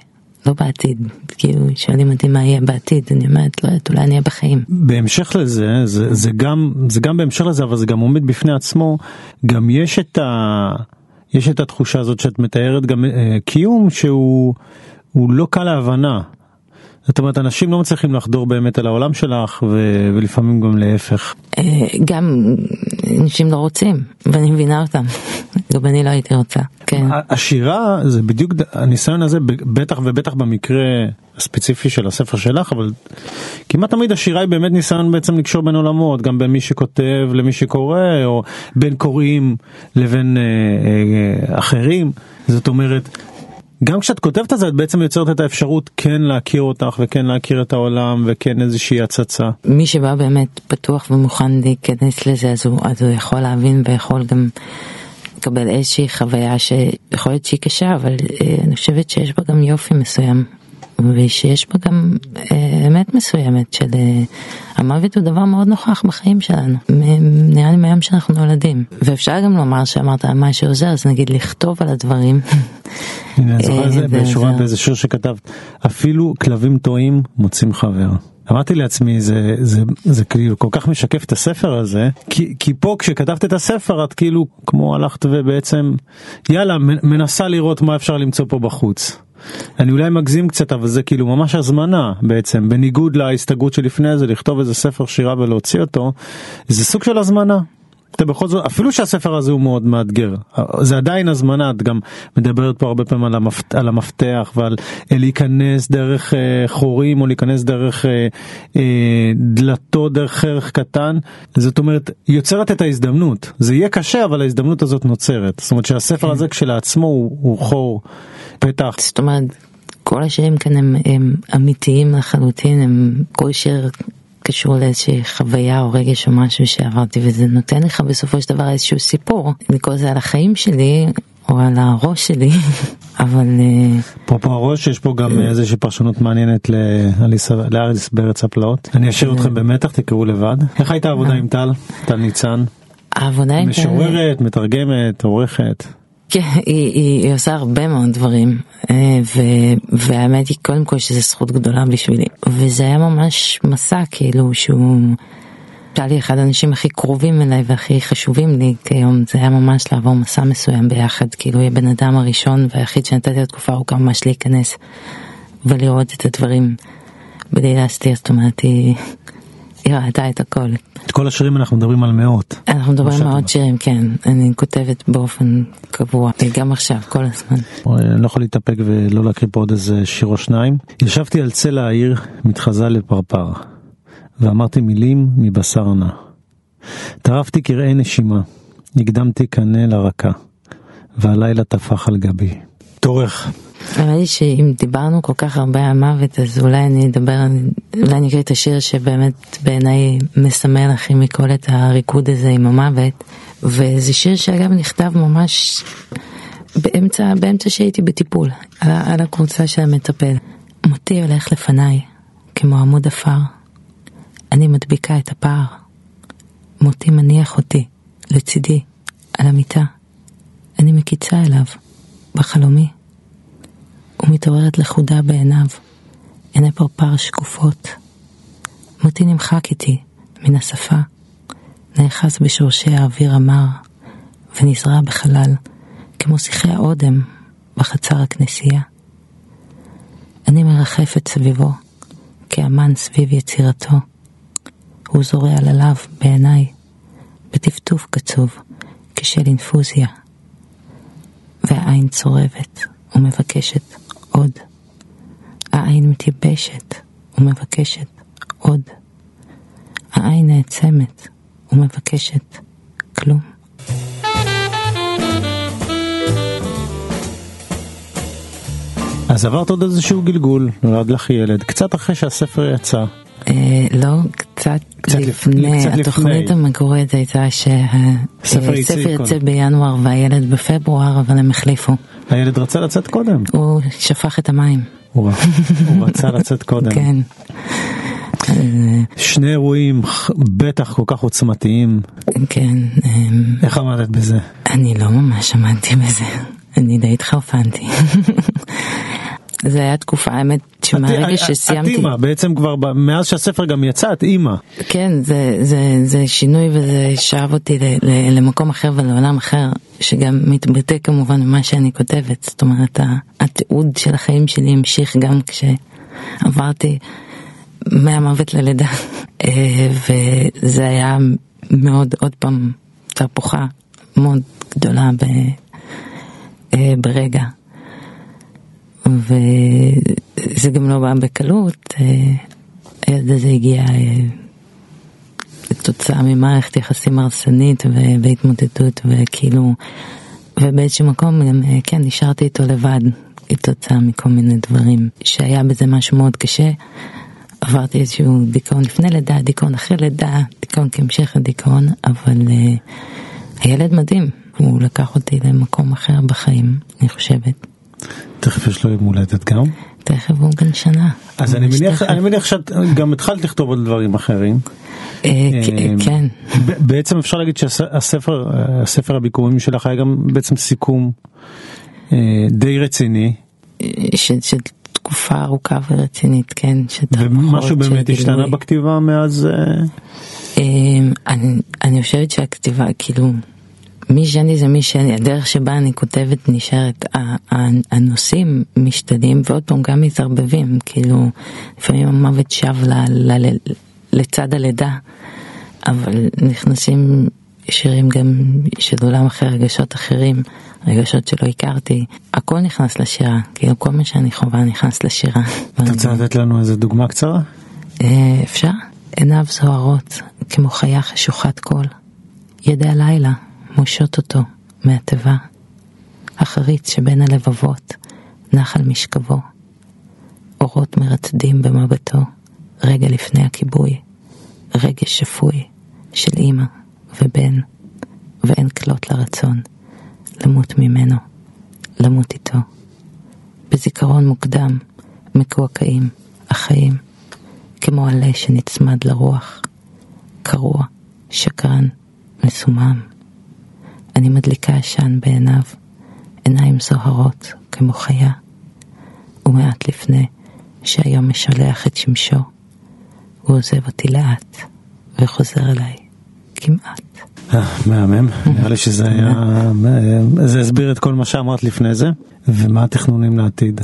לא 0.47 0.53
בעתיד, 0.53 0.99
כאילו 1.39 1.67
שואלים 1.77 2.13
אותי 2.13 2.29
מה 2.29 2.45
יהיה 2.45 2.61
בעתיד, 2.61 3.05
אני 3.11 3.27
אומרת 3.27 3.65
לא 3.65 3.69
יודעת 3.69 3.91
אולי 3.91 4.01
אני 4.01 4.11
אהיה 4.11 4.21
בחיים. 4.21 4.65
בהמשך 4.69 5.37
לזה, 5.37 5.67
זה, 5.85 6.15
זה, 6.15 6.31
גם, 6.37 6.73
זה 6.89 7.01
גם 7.01 7.17
בהמשך 7.17 7.45
לזה 7.45 7.65
אבל 7.65 7.77
זה 7.77 7.87
גם 7.87 7.99
עומד 7.99 8.27
בפני 8.27 8.53
עצמו, 8.53 8.99
גם 9.47 9.71
יש 9.71 9.99
את, 9.99 10.19
ה, 10.19 10.71
יש 11.35 11.49
את 11.49 11.61
התחושה 11.61 12.01
הזאת 12.01 12.21
שאת 12.21 12.39
מתארת 12.39 12.87
גם 12.87 13.05
אה, 13.05 13.37
קיום 13.45 13.91
שהוא 13.91 14.55
לא 15.15 15.47
קל 15.51 15.65
להבנה. 15.65 16.21
זאת 17.07 17.19
אומרת 17.19 17.39
אנשים 17.39 17.71
לא 17.71 17.81
מצליחים 17.81 18.15
לחדור 18.15 18.47
באמת 18.47 18.79
על 18.79 18.87
העולם 18.87 19.15
שלך 19.15 19.63
ו, 19.63 20.11
ולפעמים 20.15 20.61
גם 20.61 20.79
להפך. 20.79 21.35
אה, 21.59 21.65
גם 22.05 22.55
אנשים 23.21 23.50
לא 23.50 23.57
רוצים, 23.57 24.03
ואני 24.27 24.50
מבינה 24.50 24.83
אותם. 24.83 25.05
גם 25.75 25.87
אני 25.87 26.05
לא 26.05 26.11
הייתי 26.11 26.35
רוצה, 26.35 26.61
כן. 26.87 27.07
השירה 27.11 28.00
זה 28.05 28.23
בדיוק 28.23 28.53
הניסיון 28.73 29.23
הזה, 29.23 29.38
בטח 29.47 29.99
ובטח 30.05 30.35
במקרה 30.35 31.07
הספציפי 31.37 31.91
של 31.91 32.07
הספר 32.07 32.37
שלך, 32.37 32.73
אבל 32.73 32.91
כמעט 33.69 33.91
תמיד 33.91 34.12
השירה 34.12 34.41
היא 34.41 34.49
באמת 34.49 34.73
ניסיון 34.73 35.12
בעצם 35.12 35.38
לקשור 35.38 35.62
בין 35.62 35.75
עולמות, 35.75 36.23
גם 36.23 36.38
בין 36.38 36.50
מי 36.50 36.61
שכותב 36.61 37.29
למי 37.33 37.53
שקורא, 37.53 38.25
או 38.25 38.43
בין 38.77 38.97
קוראים 38.97 39.57
לבין 39.97 40.37
אה, 40.37 40.43
אה, 40.43 41.59
אחרים. 41.59 42.12
זאת 42.49 42.69
אומרת, 42.69 43.09
גם 43.85 44.00
כשאת 44.00 44.20
כותבת 44.20 44.52
את 44.52 44.58
זה 44.58 44.68
את 44.68 44.75
בעצם 44.75 45.02
יוצרת 45.02 45.30
את 45.30 45.40
האפשרות 45.40 45.90
כן 45.97 46.23
להכיר 46.23 46.62
אותך 46.62 46.97
וכן 46.99 47.26
להכיר 47.26 47.62
את 47.62 47.73
העולם 47.73 48.25
וכן 48.26 48.62
איזושהי 48.62 49.00
הצצה. 49.00 49.50
מי 49.64 49.87
שבא 49.87 50.14
באמת 50.14 50.61
פתוח 50.68 51.11
ומוכן 51.11 51.52
להיכנס 51.61 52.26
לזה 52.26 52.52
אז 52.52 52.66
הוא, 52.66 52.78
אז 52.82 53.02
הוא 53.02 53.11
יכול 53.11 53.40
להבין 53.40 53.82
ויכול 53.87 54.25
גם 54.25 54.49
לקבל 55.37 55.68
איזושהי 55.68 56.08
חוויה 56.08 56.58
שיכול 56.58 57.32
להיות 57.32 57.44
שהיא 57.44 57.61
קשה 57.61 57.94
אבל 57.94 58.12
אה, 58.40 58.56
אני 58.64 58.76
חושבת 58.76 59.11
שיש 59.11 59.32
בה 59.37 59.42
גם 59.49 59.62
יופי 59.62 59.94
מסוים 59.94 60.44
ושיש 61.14 61.67
בה 61.69 61.90
גם 61.90 62.17
אה, 62.37 62.87
אמת 62.87 63.14
מסוימת 63.14 63.73
של 63.73 63.87
אה, 63.95 64.23
המוות 64.76 65.17
הוא 65.17 65.25
דבר 65.25 65.45
מאוד 65.45 65.69
נוכח 65.69 66.02
בחיים 66.07 66.40
שלנו, 66.40 66.78
נראה 67.49 67.71
לי 67.71 67.76
מהיום 67.76 68.02
שאנחנו 68.02 68.35
נולדים. 68.35 68.85
ואפשר 69.02 69.40
גם 69.40 69.57
לומר 69.57 69.85
שאמרת 69.85 70.25
מה 70.25 70.52
שעוזר, 70.52 70.87
אז 70.87 71.07
נגיד 71.07 71.31
לכתוב 71.31 71.76
על 71.81 71.88
הדברים. 71.88 72.40
הנה, 73.37 73.55
אני 73.55 73.62
זוכר 73.62 73.87
את 73.87 73.93
זה 73.93 74.09
בשורה 74.09 74.52
באיזה 74.52 74.76
שיר 74.76 74.95
שכתבת, 74.95 75.50
אפילו 75.87 76.35
כלבים 76.40 76.78
טועים 76.78 77.23
מוצאים 77.37 77.73
חבר. 77.73 78.11
אמרתי 78.50 78.75
לעצמי 78.75 79.21
זה 79.21 79.57
זה 79.61 79.83
זה 80.05 80.25
כאילו 80.25 80.59
כל 80.59 80.69
כך 80.71 80.88
משקף 80.88 81.25
את 81.25 81.33
הספר 81.33 81.75
הזה 81.75 82.09
כי 82.31 82.55
כי 82.59 82.75
פה 82.75 82.97
כשכתבת 82.99 83.45
את 83.45 83.52
הספר 83.52 84.05
את 84.05 84.14
כאילו 84.14 84.47
כמו 84.67 84.95
הלכת 84.95 85.26
ובעצם 85.26 85.95
יאללה 86.50 86.78
מנסה 87.02 87.49
לראות 87.49 87.83
מה 87.83 87.97
אפשר 87.97 88.17
למצוא 88.17 88.45
פה 88.49 88.59
בחוץ. 88.59 89.19
אני 89.80 89.92
אולי 89.92 90.11
מגזים 90.11 90.49
קצת 90.49 90.73
אבל 90.73 90.87
זה 90.87 91.02
כאילו 91.02 91.26
ממש 91.26 91.54
הזמנה 91.54 92.12
בעצם 92.23 92.68
בניגוד 92.68 93.16
להסתגרות 93.16 93.73
שלפני 93.73 94.18
זה 94.18 94.26
לכתוב 94.26 94.59
איזה 94.59 94.75
ספר 94.75 95.07
שירה 95.07 95.35
ולהוציא 95.38 95.80
אותו 95.80 96.12
זה 96.68 96.85
סוג 96.85 97.04
של 97.04 97.18
הזמנה. 97.18 97.59
אתה 98.18 98.25
בכל 98.25 98.49
זאת 98.49 98.66
אפילו 98.66 98.92
שהספר 98.92 99.35
הזה 99.35 99.52
הוא 99.52 99.61
מאוד 99.61 99.85
מאתגר 99.85 100.35
זה 100.80 100.97
עדיין 100.97 101.28
הזמנה 101.28 101.71
את 101.71 101.83
גם 101.83 102.00
מדברת 102.37 102.78
פה 102.78 102.87
הרבה 102.87 103.04
פעמים 103.04 103.25
על, 103.25 103.35
המפת, 103.35 103.75
על 103.75 103.88
המפתח 103.88 104.52
ועל 104.57 104.76
אה, 105.12 105.18
להיכנס 105.18 105.90
דרך 105.90 106.35
אה, 106.35 106.64
חורים 106.66 107.21
או 107.21 107.26
להיכנס 107.26 107.62
דרך 107.62 108.07
אה, 108.07 108.28
אה, 108.76 109.33
דלתות 109.37 110.12
דרך 110.12 110.33
חרך 110.33 110.71
קטן 110.71 111.18
זאת 111.57 111.78
אומרת 111.78 112.11
יוצרת 112.28 112.71
את 112.71 112.80
ההזדמנות 112.80 113.52
זה 113.59 113.75
יהיה 113.75 113.88
קשה 113.88 114.25
אבל 114.25 114.42
ההזדמנות 114.42 114.83
הזאת 114.83 115.04
נוצרת 115.04 115.61
זאת 115.61 115.71
אומרת 115.71 115.87
שהספר 115.87 116.26
כן. 116.26 116.33
הזה 116.33 116.49
כשלעצמו 116.49 117.07
הוא, 117.07 117.38
הוא 117.40 117.59
חור. 117.59 118.02
פתח. 118.59 118.95
זאת 118.99 119.19
אומרת, 119.19 119.45
כל 120.05 120.23
השירים 120.23 120.57
כאן 120.57 120.77
הם, 120.77 120.97
הם 121.05 121.35
אמיתיים 121.55 122.12
לחלוטין, 122.12 122.83
הם 122.83 123.23
כל 123.33 123.53
שיר 123.53 123.91
קשור 124.43 124.77
לאיזושהי 124.77 125.25
חוויה 125.25 125.81
או 125.81 125.93
רגש 125.93 126.27
או 126.27 126.33
משהו 126.33 126.67
שעברתי 126.67 127.21
וזה 127.23 127.47
נותן 127.47 127.83
לך 127.83 128.00
בסופו 128.00 128.43
של 128.43 128.55
דבר 128.55 128.69
איזשהו 128.69 128.99
סיפור, 128.99 129.55
לקרוא 129.71 129.97
זה 129.97 130.11
על 130.11 130.17
החיים 130.17 130.57
שלי 130.57 131.07
או 131.49 131.61
על 131.61 131.75
הראש 131.77 132.27
שלי, 132.27 132.50
אבל... 133.21 133.47
אה, 133.61 134.00
אפרופו 134.25 134.53
הראש 134.53 134.87
יש 134.87 134.99
פה 134.99 135.15
גם 135.17 135.41
איזושהי 135.41 135.77
פרשנות 135.77 136.21
מעניינת 136.21 136.71
לאליס 137.71 138.11
בארץ 138.12 138.45
הפלאות. 138.45 138.88
אני 138.95 139.09
אשאיר 139.09 139.33
אתכם 139.33 139.55
במתח, 139.55 139.91
תקראו 139.93 140.25
לבד. 140.25 140.57
איך 140.79 140.91
הייתה 140.91 141.09
העבודה 141.09 141.33
עם 141.33 141.49
טל? 141.49 141.71
טל 142.05 142.17
ניצן? 142.17 142.65
העבודה 143.12 143.57
עם 143.57 143.65
טל... 143.65 143.71
משוררת, 143.71 144.41
מתרגמת, 144.41 145.25
עורכת. 145.25 145.85
כן, 146.28 146.40
היא, 146.40 146.92
היא, 146.92 147.23
היא 147.25 147.35
עושה 147.35 147.54
הרבה 147.54 147.88
מאוד 147.88 148.12
דברים, 148.12 148.58
אה, 148.90 149.20
ו, 149.37 149.40
והאמת 149.88 150.49
היא 150.49 150.56
קודם 150.62 150.85
כל 150.85 150.99
שזו 150.99 151.20
זכות 151.20 151.50
גדולה 151.50 151.85
בשבילי, 151.87 152.25
וזה 152.49 152.82
היה 152.82 152.99
ממש 152.99 153.61
מסע 153.64 154.02
כאילו 154.11 154.54
שהוא, 154.54 155.00
לי 155.99 156.18
אחד 156.18 156.38
האנשים 156.38 156.73
הכי 156.73 156.88
קרובים 156.88 157.42
אליי 157.42 157.62
והכי 157.66 158.00
חשובים 158.00 158.58
לי 158.58 158.75
כיום, 158.85 159.25
זה 159.32 159.38
היה 159.38 159.50
ממש 159.50 159.92
לעבור 159.92 160.14
מסע 160.14 160.44
מסוים 160.44 160.88
ביחד, 160.88 161.35
כאילו 161.35 161.61
היא 161.61 161.66
הבן 161.66 161.87
אדם 161.87 162.16
הראשון 162.16 162.66
והיחיד 162.75 163.06
שנתתי 163.06 163.40
לתקופה 163.40 163.73
ארוכה 163.73 163.97
ממש 163.97 164.26
להיכנס 164.26 164.76
ולראות 165.66 166.14
את 166.14 166.26
הדברים 166.26 166.76
בלי 167.52 167.75
להסתיר, 167.75 168.14
זאת 168.16 168.28
אומרת 168.28 168.61
היא, 168.61 168.94
היא 169.88 170.07
ראתה 170.07 170.28
את 170.30 170.40
הכל. 170.40 170.71
את 171.07 171.11
כל 171.11 171.26
השירים 171.26 171.57
אנחנו 171.57 171.76
מדברים 171.76 172.04
על 172.04 172.12
מאות. 172.12 172.61
אנחנו 172.68 172.92
מדברים 172.92 173.23
על 173.23 173.28
מאות 173.28 173.49
שירים, 173.49 173.78
כן. 173.78 174.07
אני 174.26 174.52
כותבת 174.57 175.09
באופן 175.09 175.62
קבוע, 175.90 176.30
גם 176.59 176.73
עכשיו, 176.73 176.97
כל 177.09 177.25
הזמן. 177.25 177.59
אני 177.87 178.21
לא 178.21 178.26
יכול 178.26 178.42
להתאפק 178.42 178.75
ולא 178.78 179.25
להקריא 179.25 179.49
פה 179.52 179.61
עוד 179.61 179.71
איזה 179.71 180.07
שיר 180.07 180.28
או 180.28 180.37
שניים. 180.37 180.78
ישבתי 181.02 181.40
על 181.40 181.50
צלע 181.50 181.83
העיר, 181.83 182.21
מתחזה 182.45 182.88
לפרפר, 182.88 183.52
ואמרתי 184.41 184.80
מילים 184.80 185.28
מבשר 185.36 185.95
נע. 185.95 186.08
טרפתי 187.23 187.63
קרעי 187.63 187.95
נשימה, 187.95 188.41
הקדמתי 188.97 189.47
קנה 189.47 189.86
לרקה, 189.86 190.30
והלילה 191.19 191.65
טפח 191.65 192.08
על 192.08 192.17
גבי. 192.17 192.58
תורך. 193.00 193.50
נראה 193.99 194.17
לי 194.17 194.26
שאם 194.26 194.73
דיברנו 194.78 195.23
כל 195.23 195.32
כך 195.36 195.56
הרבה 195.56 195.91
על 195.91 195.99
מוות 195.99 196.38
אז 196.38 196.58
אולי 196.58 196.86
אני 196.86 197.06
אדבר, 197.06 197.38
אולי 197.97 198.14
אני 198.14 198.28
אקריא 198.28 198.43
את 198.43 198.50
השיר 198.50 198.80
שבאמת 198.80 199.58
בעיניי 199.62 200.19
מסמל 200.36 200.91
הכי 200.91 201.14
מכל 201.14 201.50
את 201.50 201.67
הריקוד 201.69 202.30
הזה 202.30 202.49
עם 202.49 202.67
המוות 202.67 203.25
וזה 203.62 204.12
שיר 204.12 204.36
שאגב 204.36 204.73
נכתב 204.73 205.12
ממש 205.14 205.84
באמצע, 206.76 207.34
באמצע 207.41 207.71
שהייתי 207.71 208.02
בטיפול 208.02 208.50
על, 208.80 208.91
על 208.91 209.21
הקבוצה 209.21 209.67
של 209.67 209.82
המטפל. 209.82 210.34
מותי 210.86 211.23
הולך 211.23 211.52
לפניי 211.52 212.00
כמו 212.54 212.76
עמוד 212.76 213.06
עפר, 213.06 213.38
אני 214.52 214.69
מדביקה 214.69 215.19
את 215.19 215.30
הפער. 215.30 215.64
מותי 216.80 217.10
מניח 217.10 217.56
אותי 217.56 217.84
לצידי 218.30 218.80
על 219.38 219.47
המיטה, 219.47 219.82
אני 220.78 220.93
מקיצה 220.93 221.43
אליו 221.43 221.64
בחלומי. 222.34 222.98
ומתעוררת 224.23 224.78
לכודה 224.78 225.23
בעיניו, 225.23 225.67
עיני 226.52 226.73
פרפר 226.73 227.17
שקופות. 227.17 227.89
מותי 229.04 229.25
נמחק 229.25 229.71
איתי 229.71 230.00
מן 230.43 230.57
השפה, 230.57 230.97
נאחז 231.99 232.39
בשורשי 232.41 232.91
האוויר 232.91 233.35
המר, 233.35 233.67
ונזרע 234.61 235.00
בחלל, 235.00 235.54
כמו 236.19 236.39
שיחי 236.39 236.71
האודם 236.71 237.23
בחצר 237.76 238.23
הכנסייה. 238.23 238.81
אני 240.49 240.63
מרחפת 240.63 241.28
סביבו, 241.28 241.71
כאמן 242.50 242.95
סביב 242.97 243.33
יצירתו. 243.33 243.97
הוא 245.09 245.25
זורע 245.25 245.61
ללאו 245.61 245.95
בעיניי, 246.21 246.67
בטפטוף 247.52 248.07
קצוב, 248.11 248.50
כשל 249.17 249.47
אינפוזיה. 249.47 250.07
והעין 251.65 252.09
צורבת 252.09 252.81
ומבקשת 253.15 253.98
עוד. 254.39 254.51
העין 255.73 256.11
מתייבשת 256.11 256.95
ומבקשת 257.39 258.07
עוד. 258.59 258.81
העין 260.13 260.47
נעצמת 260.47 261.29
ומבקשת 261.73 262.59
כלום. 263.19 263.41
אז 269.29 269.45
עברת 269.45 269.71
עוד 269.71 269.83
איזשהו 269.83 270.23
גלגול, 270.23 270.71
נולד 270.83 271.11
לך 271.11 271.31
ילד, 271.31 271.63
קצת 271.63 271.95
אחרי 271.95 272.15
שהספר 272.15 272.75
יצא. 272.75 273.05
אה, 273.49 273.87
לא, 273.95 274.17
קצת, 274.31 274.81
קצת 275.08 275.18
לפני, 275.18 275.80
קצת 275.80 275.99
התוכנית 276.00 276.44
לפני. 276.50 276.64
המקורית 276.64 277.14
הייתה 277.14 277.50
שהספר 277.50 278.75
יצא 278.75 279.38
בינואר 279.42 279.97
והילד 280.02 280.50
בפברואר, 280.50 281.21
אבל 281.21 281.38
הם 281.38 281.50
החליפו. 281.50 281.97
הילד 282.30 282.58
רצה 282.58 282.80
לצאת 282.80 283.06
קודם. 283.06 283.42
הוא 283.52 283.80
שפך 283.99 284.38
את 284.38 284.49
המים. 284.49 284.80
הוא, 285.12 285.30
הוא 285.88 286.06
רצה 286.06 286.28
לצאת 286.30 286.62
קודם. 286.62 286.90
כן. 286.90 287.16
שני 289.16 289.50
אירועים 289.50 290.02
בטח 290.38 290.92
כל 290.92 291.02
כך 291.06 291.21
עוצמתיים. 291.21 292.00
כן. 292.49 292.78
אמ, 293.04 293.44
איך 293.62 293.78
עמדת 293.78 294.08
בזה? 294.08 294.38
אני 294.71 294.94
לא 294.94 295.08
ממש 295.08 295.54
עמדתי 295.54 295.97
בזה. 295.97 296.25
אני 296.76 296.99
די 296.99 297.12
התחרפנתי. 297.14 297.86
זה 299.66 299.78
היה 299.78 299.97
תקופה 299.97 300.30
האמת 300.30 300.60
שמהרגע 300.84 301.36
שסיימתי. 301.36 301.92
את 301.92 301.99
אימא 301.99 302.16
בעצם 302.16 302.54
כבר 302.54 302.76
מאז 302.94 303.26
שהספר 303.26 303.64
גם 303.64 303.84
יצא 303.84 304.12
את 304.12 304.23
אימא. 304.23 304.54
כן 304.88 305.12
זה 305.23 305.58
זה 305.62 306.00
זה 306.04 306.26
שינוי 306.26 306.68
וזה 306.68 307.12
שאב 307.16 307.52
אותי 307.52 307.78
ל, 307.78 307.84
ל, 308.02 308.36
למקום 308.36 308.71
אחר 308.71 308.92
ולעולם 308.94 309.36
אחר 309.36 309.68
שגם 310.00 310.40
מתבטא 310.44 310.97
כמובן 311.02 311.42
במה 311.42 311.62
שאני 311.62 311.92
כותבת 311.92 312.44
זאת 312.44 312.62
אומרת 312.62 313.00
התיעוד 313.40 313.97
של 313.97 314.14
החיים 314.14 314.49
שלי 314.49 314.71
המשיך 314.71 315.16
גם 315.16 315.40
כשעברתי 315.47 316.99
מהמוות 317.92 318.54
ללידה 318.54 318.88
אה, 319.44 319.90
וזה 320.62 320.88
היה 320.88 321.18
מאוד 321.71 322.14
עוד 322.21 322.34
פעם 322.38 322.71
תהפוכה 323.06 323.66
מאוד 324.16 324.42
גדולה 324.78 325.10
ב, 325.16 325.25
אה, 326.75 326.94
ברגע. 326.99 327.42
וזה 329.16 330.71
גם 330.71 330.88
לא 330.88 330.99
בא 330.99 331.14
בקלות, 331.14 331.94
אה, 332.00 332.32
הילד 333.06 333.30
הזה 333.30 333.49
הגיע 333.49 333.80
אה, 333.80 334.21
כתוצאה 335.68 336.23
ממערכת 336.23 336.76
יחסים 336.76 337.18
הרסנית 337.18 337.84
והתמוטטות 338.23 339.00
וכאילו, 339.04 339.75
ובאיזשהו 340.60 341.06
מקום 341.06 341.49
גם 341.49 341.62
אה, 341.64 341.78
כן 341.84 342.00
נשארתי 342.00 342.44
איתו 342.44 342.62
לבד 342.66 343.00
כתוצאה 343.49 344.00
מכל 344.00 344.28
מיני 344.28 344.54
דברים 344.68 345.08
שהיה 345.25 345.62
בזה 345.62 345.86
משהו 345.86 346.18
מאוד 346.18 346.36
קשה. 346.36 346.71
עברתי 347.60 348.00
איזשהו 348.00 348.44
דיכאון 348.44 348.82
לפני 348.84 349.10
לידה, 349.10 349.42
דיכאון 349.42 349.75
אחרי 349.75 349.97
לידה, 349.97 350.40
דיכאון 350.60 350.88
כהמשך 350.92 351.32
לדיכאון, 351.36 351.86
אבל 352.04 352.40
uh, 352.40 353.60
הילד 353.60 353.94
מדהים, 353.94 354.30
הוא 354.56 354.80
לקח 354.80 355.14
אותי 355.14 355.38
למקום 355.44 355.92
אחר 355.92 356.21
בחיים, 356.21 356.78
אני 357.00 357.08
חושבת. 357.08 357.77
תכף 358.41 358.67
יש 358.67 358.84
לו 358.84 358.91
יום 358.91 359.04
הולדת 359.04 359.45
גם. 359.52 359.65
תכף 360.04 360.34
הוא 360.39 360.50
בן 360.61 360.73
שנה. 360.73 361.11
אז 361.39 361.54
אני 361.54 361.67
מניח, 361.67 362.02
אני 362.02 362.21
מניח 362.21 362.45
שאת 362.45 362.71
גם 362.95 363.13
התחלת 363.13 363.45
לכתוב 363.45 363.73
על 363.73 363.84
דברים 363.84 364.15
אחרים. 364.15 364.58
אה, 365.25 365.30
כן. 366.04 366.26
בעצם 366.78 367.19
אפשר 367.19 367.37
להגיד 367.37 367.56
שהספר, 367.56 368.45
הספר 368.82 369.17
הביקורים 369.17 369.58
שלך 369.58 369.87
היה 369.87 369.97
גם 369.97 370.17
בעצם 370.32 370.56
סיכום 370.56 371.11
אה, 372.13 372.19
די 372.50 372.78
רציני. 372.78 373.34
של, 374.15 374.58
תקופה 374.93 375.43
ארוכה 375.43 375.78
ורצינית, 375.91 376.52
כן. 376.56 376.78
ומשהו 377.13 377.76
באמת 377.76 378.11
השתנה 378.11 378.47
בכתיבה 378.47 379.00
מאז? 379.00 379.49
אני 381.84 382.02
חושבת 382.02 382.30
שהכתיבה, 382.30 382.87
כאילו, 382.99 383.32
מי 384.10 384.26
שאני 384.26 384.56
זה 384.56 384.68
מי 384.68 384.82
שאני, 384.82 385.14
הדרך 385.14 385.47
שבה 385.47 385.76
אני 385.76 385.92
כותבת 385.92 386.49
נשארת, 386.49 387.04
הנושאים 387.90 388.64
משתנים 388.76 389.42
ועוד 389.44 389.62
פעם 389.62 389.82
גם 389.82 390.00
מתערבבים, 390.00 390.78
כאילו 390.84 391.30
לפעמים 391.78 392.08
המוות 392.08 392.50
שב 392.50 392.75
ל, 392.82 392.92
ל, 393.08 393.47
ל, 393.47 393.56
לצד 394.12 394.54
הלידה, 394.54 394.97
אבל 395.86 396.28
נכנסים 396.42 397.28
שירים 397.71 398.08
גם 398.08 398.42
של 398.78 398.97
עולם 399.02 399.26
אחר, 399.26 399.47
רגשות 399.47 399.94
אחרים, 399.94 400.42
רגשות 400.86 401.28
שלא 401.28 401.49
הכרתי, 401.49 402.04
הכל 402.34 402.60
נכנס 402.60 402.99
לשירה, 402.99 403.40
כאילו 403.54 403.78
כל 403.78 403.90
מה 403.90 404.04
שאני 404.04 404.32
חווה 404.32 404.64
נכנס 404.64 405.04
לשירה. 405.04 405.42
אתה 405.75 405.92
רוצה 405.92 406.12
לתת 406.12 406.34
לנו 406.34 406.60
איזה 406.60 406.76
דוגמה 406.76 407.08
קצרה? 407.08 407.40
אה, 408.02 408.40
אפשר? 408.44 408.71
עיניו 409.16 409.44
זוהרות 409.49 410.21
כמו 410.50 410.68
חיה 410.68 411.02
חשוכת 411.02 411.60
קול, 411.60 411.84
ידי 412.66 412.88
הלילה 412.88 413.32
מושות 413.78 414.17
אותו 414.17 414.41
מהתיבה. 414.84 415.36
החריץ 416.38 416.91
שבין 416.91 417.23
הלבבות 417.23 417.95
נח 418.52 418.76
על 418.76 418.82
משכבו. 418.82 419.41
אורות 420.60 420.97
מרצדים 420.97 421.62
במבטו, 421.62 422.19
רגע 422.84 423.08
לפני 423.08 423.45
הכיבוי, 423.45 424.00
רגש 424.75 425.19
שפוי 425.19 425.67
של 426.12 426.32
אמא 426.38 426.64
ובן, 427.23 427.60
ואין 428.45 428.69
כלות 428.69 429.10
לרצון, 429.10 429.62
למות 430.45 430.78
ממנו, 430.78 431.17
למות 432.00 432.32
איתו. 432.32 432.58
בזיכרון 433.71 434.28
מוקדם, 434.28 434.78
מקועקעים, 435.34 436.08
החיים, 436.50 436.97
כמו 437.80 438.06
עלה 438.08 438.32
שנצמד 438.32 439.04
לרוח, 439.04 439.62
קרוע, 440.43 440.84
שקרן, 441.30 441.88
מסומם. 442.45 443.07
אני 444.19 444.28
מדליקה 444.28 444.73
עשן 444.75 445.21
בעיניו, 445.21 445.63
עיניים 446.45 446.81
זוהרות 446.81 447.52
כמו 447.73 447.93
חיה, 447.93 448.31
ומעט 449.47 449.89
לפני 449.89 450.26
שהיום 450.83 451.28
משלח 451.28 451.87
את 451.87 451.97
שמשו, 451.97 452.37
הוא 453.43 453.57
עוזב 453.57 453.87
אותי 453.87 454.09
לאט 454.09 454.57
וחוזר 455.19 455.71
אליי 455.71 455.97
כמעט. 456.54 457.00
אה, 457.54 457.76
מהמם, 457.87 458.28
נראה 458.47 458.69
לי 458.69 458.76
שזה 458.76 459.09
היה, 459.09 459.33
זה 460.45 460.61
הסביר 460.61 460.93
את 460.93 460.99
כל 460.99 461.15
מה 461.15 461.25
שאמרת 461.25 461.65
לפני 461.65 461.95
זה, 461.95 462.11
ומה 462.49 462.85
התכנונים 462.85 463.39
לעתיד? 463.39 463.81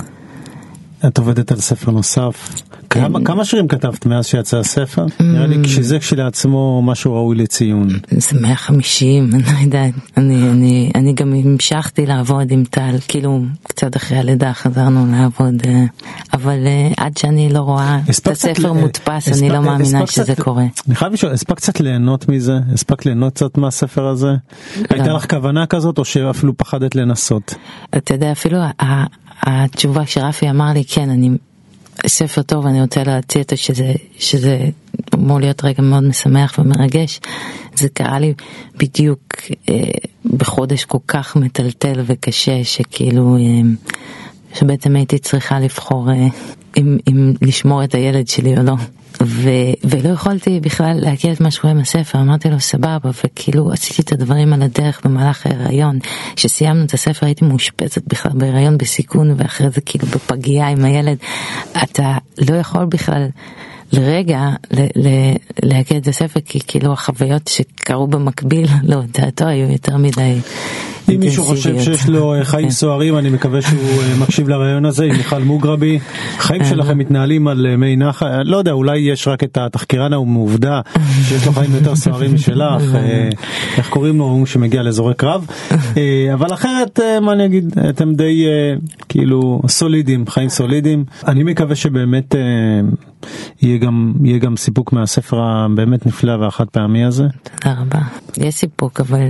את 1.06 1.18
עובדת 1.18 1.52
על 1.52 1.60
ספר 1.60 1.90
נוסף, 1.90 2.48
כמה, 2.94 3.18
כמה 3.24 3.44
שירים 3.44 3.68
כתבת 3.68 4.06
מאז 4.06 4.26
שיצא 4.26 4.58
הספר? 4.58 5.06
נראה 5.20 5.46
לי 5.46 5.68
שזה 5.68 5.98
כשלעצמו 5.98 6.82
משהו 6.82 7.14
ראוי 7.14 7.36
לציון. 7.36 7.88
זה 8.10 8.40
150, 8.40 9.24
אני 9.34 9.42
לא 9.42 9.58
יודעת. 9.62 9.94
אני, 10.16 10.50
אני, 10.50 10.90
אני 10.94 11.12
גם 11.12 11.32
המשכתי 11.32 12.06
לעבוד 12.06 12.50
עם 12.50 12.64
טל, 12.70 12.96
כאילו 13.08 13.40
קצת 13.62 13.96
אחרי 13.96 14.18
הלידה 14.18 14.52
חזרנו 14.52 15.06
לעבוד, 15.12 15.54
אה, 15.66 15.84
אבל 16.32 16.66
אה, 16.66 16.90
עד 16.96 17.16
שאני 17.16 17.52
לא 17.52 17.58
רואה 17.58 17.98
את 18.04 18.28
הספר 18.28 18.72
מודפס, 18.72 19.42
אני 19.42 19.48
לא 19.48 19.60
מאמינה 19.60 20.06
שזה 20.06 20.34
קורה. 20.36 20.64
אני 20.86 20.94
חייב 20.94 21.12
לשאול, 21.12 21.32
הספקת 21.32 21.56
קצת 21.56 21.80
ליהנות 21.80 22.28
מזה? 22.28 22.58
הספקת 22.72 23.06
ליהנות 23.06 23.34
קצת 23.34 23.58
מהספר 23.58 24.06
הזה? 24.06 24.34
הייתה 24.90 25.12
לך 25.12 25.30
כוונה 25.30 25.66
כזאת 25.66 25.98
או 25.98 26.04
שאפילו 26.04 26.56
פחדת 26.56 26.94
לנסות? 26.94 27.54
אתה 27.96 28.14
יודע, 28.14 28.32
אפילו 28.32 28.58
התשובה 29.42 30.06
שרפי 30.06 30.50
אמר 30.50 30.72
לי, 30.74 30.84
כן, 30.84 31.10
אני 31.10 31.30
ספר 32.06 32.42
טוב, 32.42 32.66
אני 32.66 32.80
רוצה 32.80 33.02
להציע 33.04 33.42
אותו 33.42 33.56
שזה, 33.56 33.92
שזה 34.18 34.58
אמור 35.14 35.40
להיות 35.40 35.64
רגע 35.64 35.82
מאוד 35.82 36.04
משמח 36.04 36.58
ומרגש. 36.58 37.20
זה 37.74 37.88
קרה 37.88 38.18
לי 38.18 38.34
בדיוק 38.76 39.20
אה, 39.68 39.74
בחודש 40.24 40.84
כל 40.84 40.98
כך 41.08 41.36
מטלטל 41.36 42.02
וקשה, 42.06 42.64
שכאילו, 42.64 43.36
אה, 43.36 43.40
שבעצם 44.54 44.96
הייתי 44.96 45.18
צריכה 45.18 45.60
לבחור 45.60 46.10
אה, 46.10 46.26
אם, 46.76 46.98
אם 47.08 47.32
לשמור 47.42 47.84
את 47.84 47.94
הילד 47.94 48.28
שלי 48.28 48.58
או 48.58 48.62
לא. 48.62 48.74
ו, 49.22 49.50
ולא 49.84 50.08
יכולתי 50.08 50.60
בכלל 50.60 50.96
להכיר 51.00 51.32
את 51.32 51.40
מה 51.40 51.50
שקורה 51.50 51.72
עם 51.72 51.80
הספר, 51.80 52.20
אמרתי 52.20 52.50
לו 52.50 52.60
סבבה, 52.60 53.10
וכאילו 53.24 53.72
עשיתי 53.72 54.02
את 54.02 54.12
הדברים 54.12 54.52
על 54.52 54.62
הדרך 54.62 55.00
במהלך 55.04 55.46
ההיריון. 55.46 55.98
כשסיימנו 56.36 56.84
את 56.84 56.94
הספר 56.94 57.26
הייתי 57.26 57.44
מאושפזת 57.44 58.02
בכלל 58.06 58.32
בהיריון 58.34 58.78
בסיכון, 58.78 59.34
ואחרי 59.36 59.70
זה 59.70 59.80
כאילו 59.80 60.06
בפגייה 60.06 60.68
עם 60.68 60.84
הילד. 60.84 61.16
אתה 61.82 62.16
לא 62.48 62.54
יכול 62.54 62.84
בכלל 62.84 63.26
לרגע 63.92 64.48
להכיר 65.62 65.96
את 65.96 66.08
הספר, 66.08 66.40
כי 66.44 66.60
כאילו 66.66 66.92
החוויות 66.92 67.48
שקרו 67.84 68.06
במקביל 68.06 68.66
להודעתו 68.90 69.46
היו 69.46 69.72
יותר 69.72 69.96
מדי 69.96 70.40
אם 71.08 71.20
מישהו 71.20 71.44
חושב 71.44 71.80
שיש 71.80 72.08
לו 72.08 72.34
אה, 72.34 72.44
חיים 72.44 72.68
כן. 72.68 72.70
סוערים, 72.70 73.18
אני 73.18 73.30
מקווה 73.30 73.62
שהוא 73.62 74.02
אה, 74.02 74.16
מקשיב 74.20 74.48
לרעיון 74.48 74.84
הזה 74.84 75.04
עם 75.04 75.16
מיכל 75.16 75.42
מוגרבי. 75.42 75.98
חיים 76.38 76.60
אה. 76.60 76.66
שלכם 76.66 76.98
מתנהלים 76.98 77.48
על 77.48 77.76
מי 77.76 77.96
נחל, 77.96 78.42
לא 78.44 78.56
יודע, 78.56 78.72
אולי 78.72 78.98
יש 78.98 79.28
רק 79.28 79.44
את 79.44 79.58
התחקירן 79.58 80.12
ההוא 80.12 80.26
מעובדה, 80.26 80.80
שיש 81.22 81.46
לו 81.46 81.52
חיים 81.52 81.70
יותר 81.74 81.96
סוערים 81.96 82.34
משלך, 82.34 82.82
איך 83.78 83.88
קוראים 83.88 84.18
לו, 84.18 84.24
הוא 84.24 84.46
שמגיע 84.46 84.82
לאזורי 84.82 85.14
קרב. 85.14 85.46
אבל 86.34 86.54
אחרת, 86.54 87.00
מה 87.22 87.32
אני 87.32 87.44
אגיד, 87.46 87.78
אתם 87.88 88.14
די 88.14 88.44
כאילו 89.08 89.62
סולידיים, 89.68 90.26
חיים 90.26 90.48
סולידיים. 90.48 91.04
אני 91.26 91.42
מקווה 91.42 91.74
שבאמת 91.74 92.34
יהיה 93.62 94.38
גם 94.38 94.56
סיפוק 94.56 94.92
מהספר 94.92 95.40
הבאמת 95.42 96.06
נפלא 96.06 96.32
והחד 96.32 96.64
פעמי 96.64 97.04
הזה. 97.04 97.24
תודה 97.42 97.73
רבה. 97.80 98.00
יש 98.36 98.54
סיפוק, 98.54 99.00
אבל 99.00 99.28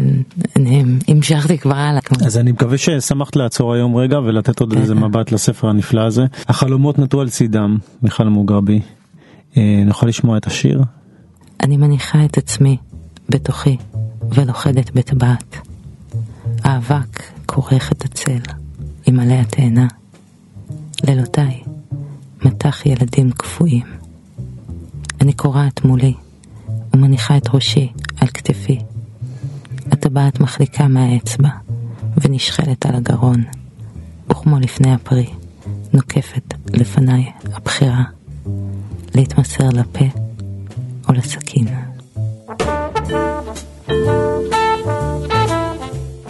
המשכתי 1.09 1.59
כבר 1.59 1.77
הלאה. 1.77 2.01
אז 2.27 2.39
אני 2.39 2.53
מקווה 2.53 2.79
ששמחת 2.79 3.37
לעצור 3.37 3.75
היום 3.75 3.97
רגע 3.97 4.19
ולתת 4.19 4.61
עוד 4.61 4.73
איזה 4.73 4.95
מבט 4.95 5.33
לספר 5.33 5.69
הנפלא 5.69 6.01
הזה. 6.01 6.25
החלומות 6.49 6.99
נטו 6.99 7.21
על 7.21 7.31
צידם, 7.31 7.77
מיכל 8.03 8.29
מוגרבי. 8.29 8.81
אה, 9.57 9.83
נוכל 9.87 10.07
לשמוע 10.07 10.37
את 10.37 10.47
השיר? 10.47 10.83
אני 11.63 11.77
מניחה 11.77 12.25
את 12.25 12.39
עצמי 12.39 12.77
בתוכי 13.29 13.77
ולוכדת 14.35 14.91
בטבעת. 14.91 15.57
האבק 16.65 17.23
כורך 17.47 17.93
את 17.93 18.05
הצל 18.05 18.41
עם 19.07 19.21
עלי 19.21 19.39
התאנה. 19.39 19.87
לילותיי, 21.07 21.63
מטח 22.45 22.87
ילדים 22.87 23.31
קפואים. 23.31 23.87
אני 25.21 25.33
קורעת 25.33 25.85
מולי 25.85 26.15
ומניחה 26.95 27.37
את 27.37 27.49
ראשי 27.55 27.93
על 28.21 28.29
כתפי. 28.29 28.79
הטבעת 29.93 30.41
מחליקה 30.41 30.89
מהאצבע 30.89 31.49
ונשחלת 32.19 32.87
על 32.87 32.95
הגרון, 32.95 33.43
וכמו 34.31 34.59
לפני 34.59 34.95
הפרי, 34.95 35.27
נוקפת 35.93 36.55
לפניי 36.73 37.31
הבחירה 37.53 38.03
להתמסר 39.15 39.69
לפה 39.73 40.05
או 41.09 41.13
לסכין. 41.13 41.67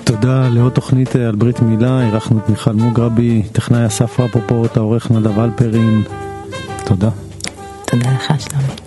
תודה 0.05 0.49
לעוד 0.49 0.73
תוכנית 0.73 1.17
על 1.17 1.35
ברית 1.35 1.61
מילה, 1.61 2.03
אירחנו 2.07 2.39
את 2.39 2.49
מיכל 2.49 2.73
מוגרבי, 2.73 3.43
טכנאי 3.53 3.87
אסף 3.87 4.21
רפופורט, 4.21 4.77
העורך 4.77 5.11
נדב 5.11 5.39
אלפרין, 5.39 6.03
תודה. 6.85 7.11
תודה 7.87 8.13
לך 8.13 8.33
שלומי. 8.39 8.84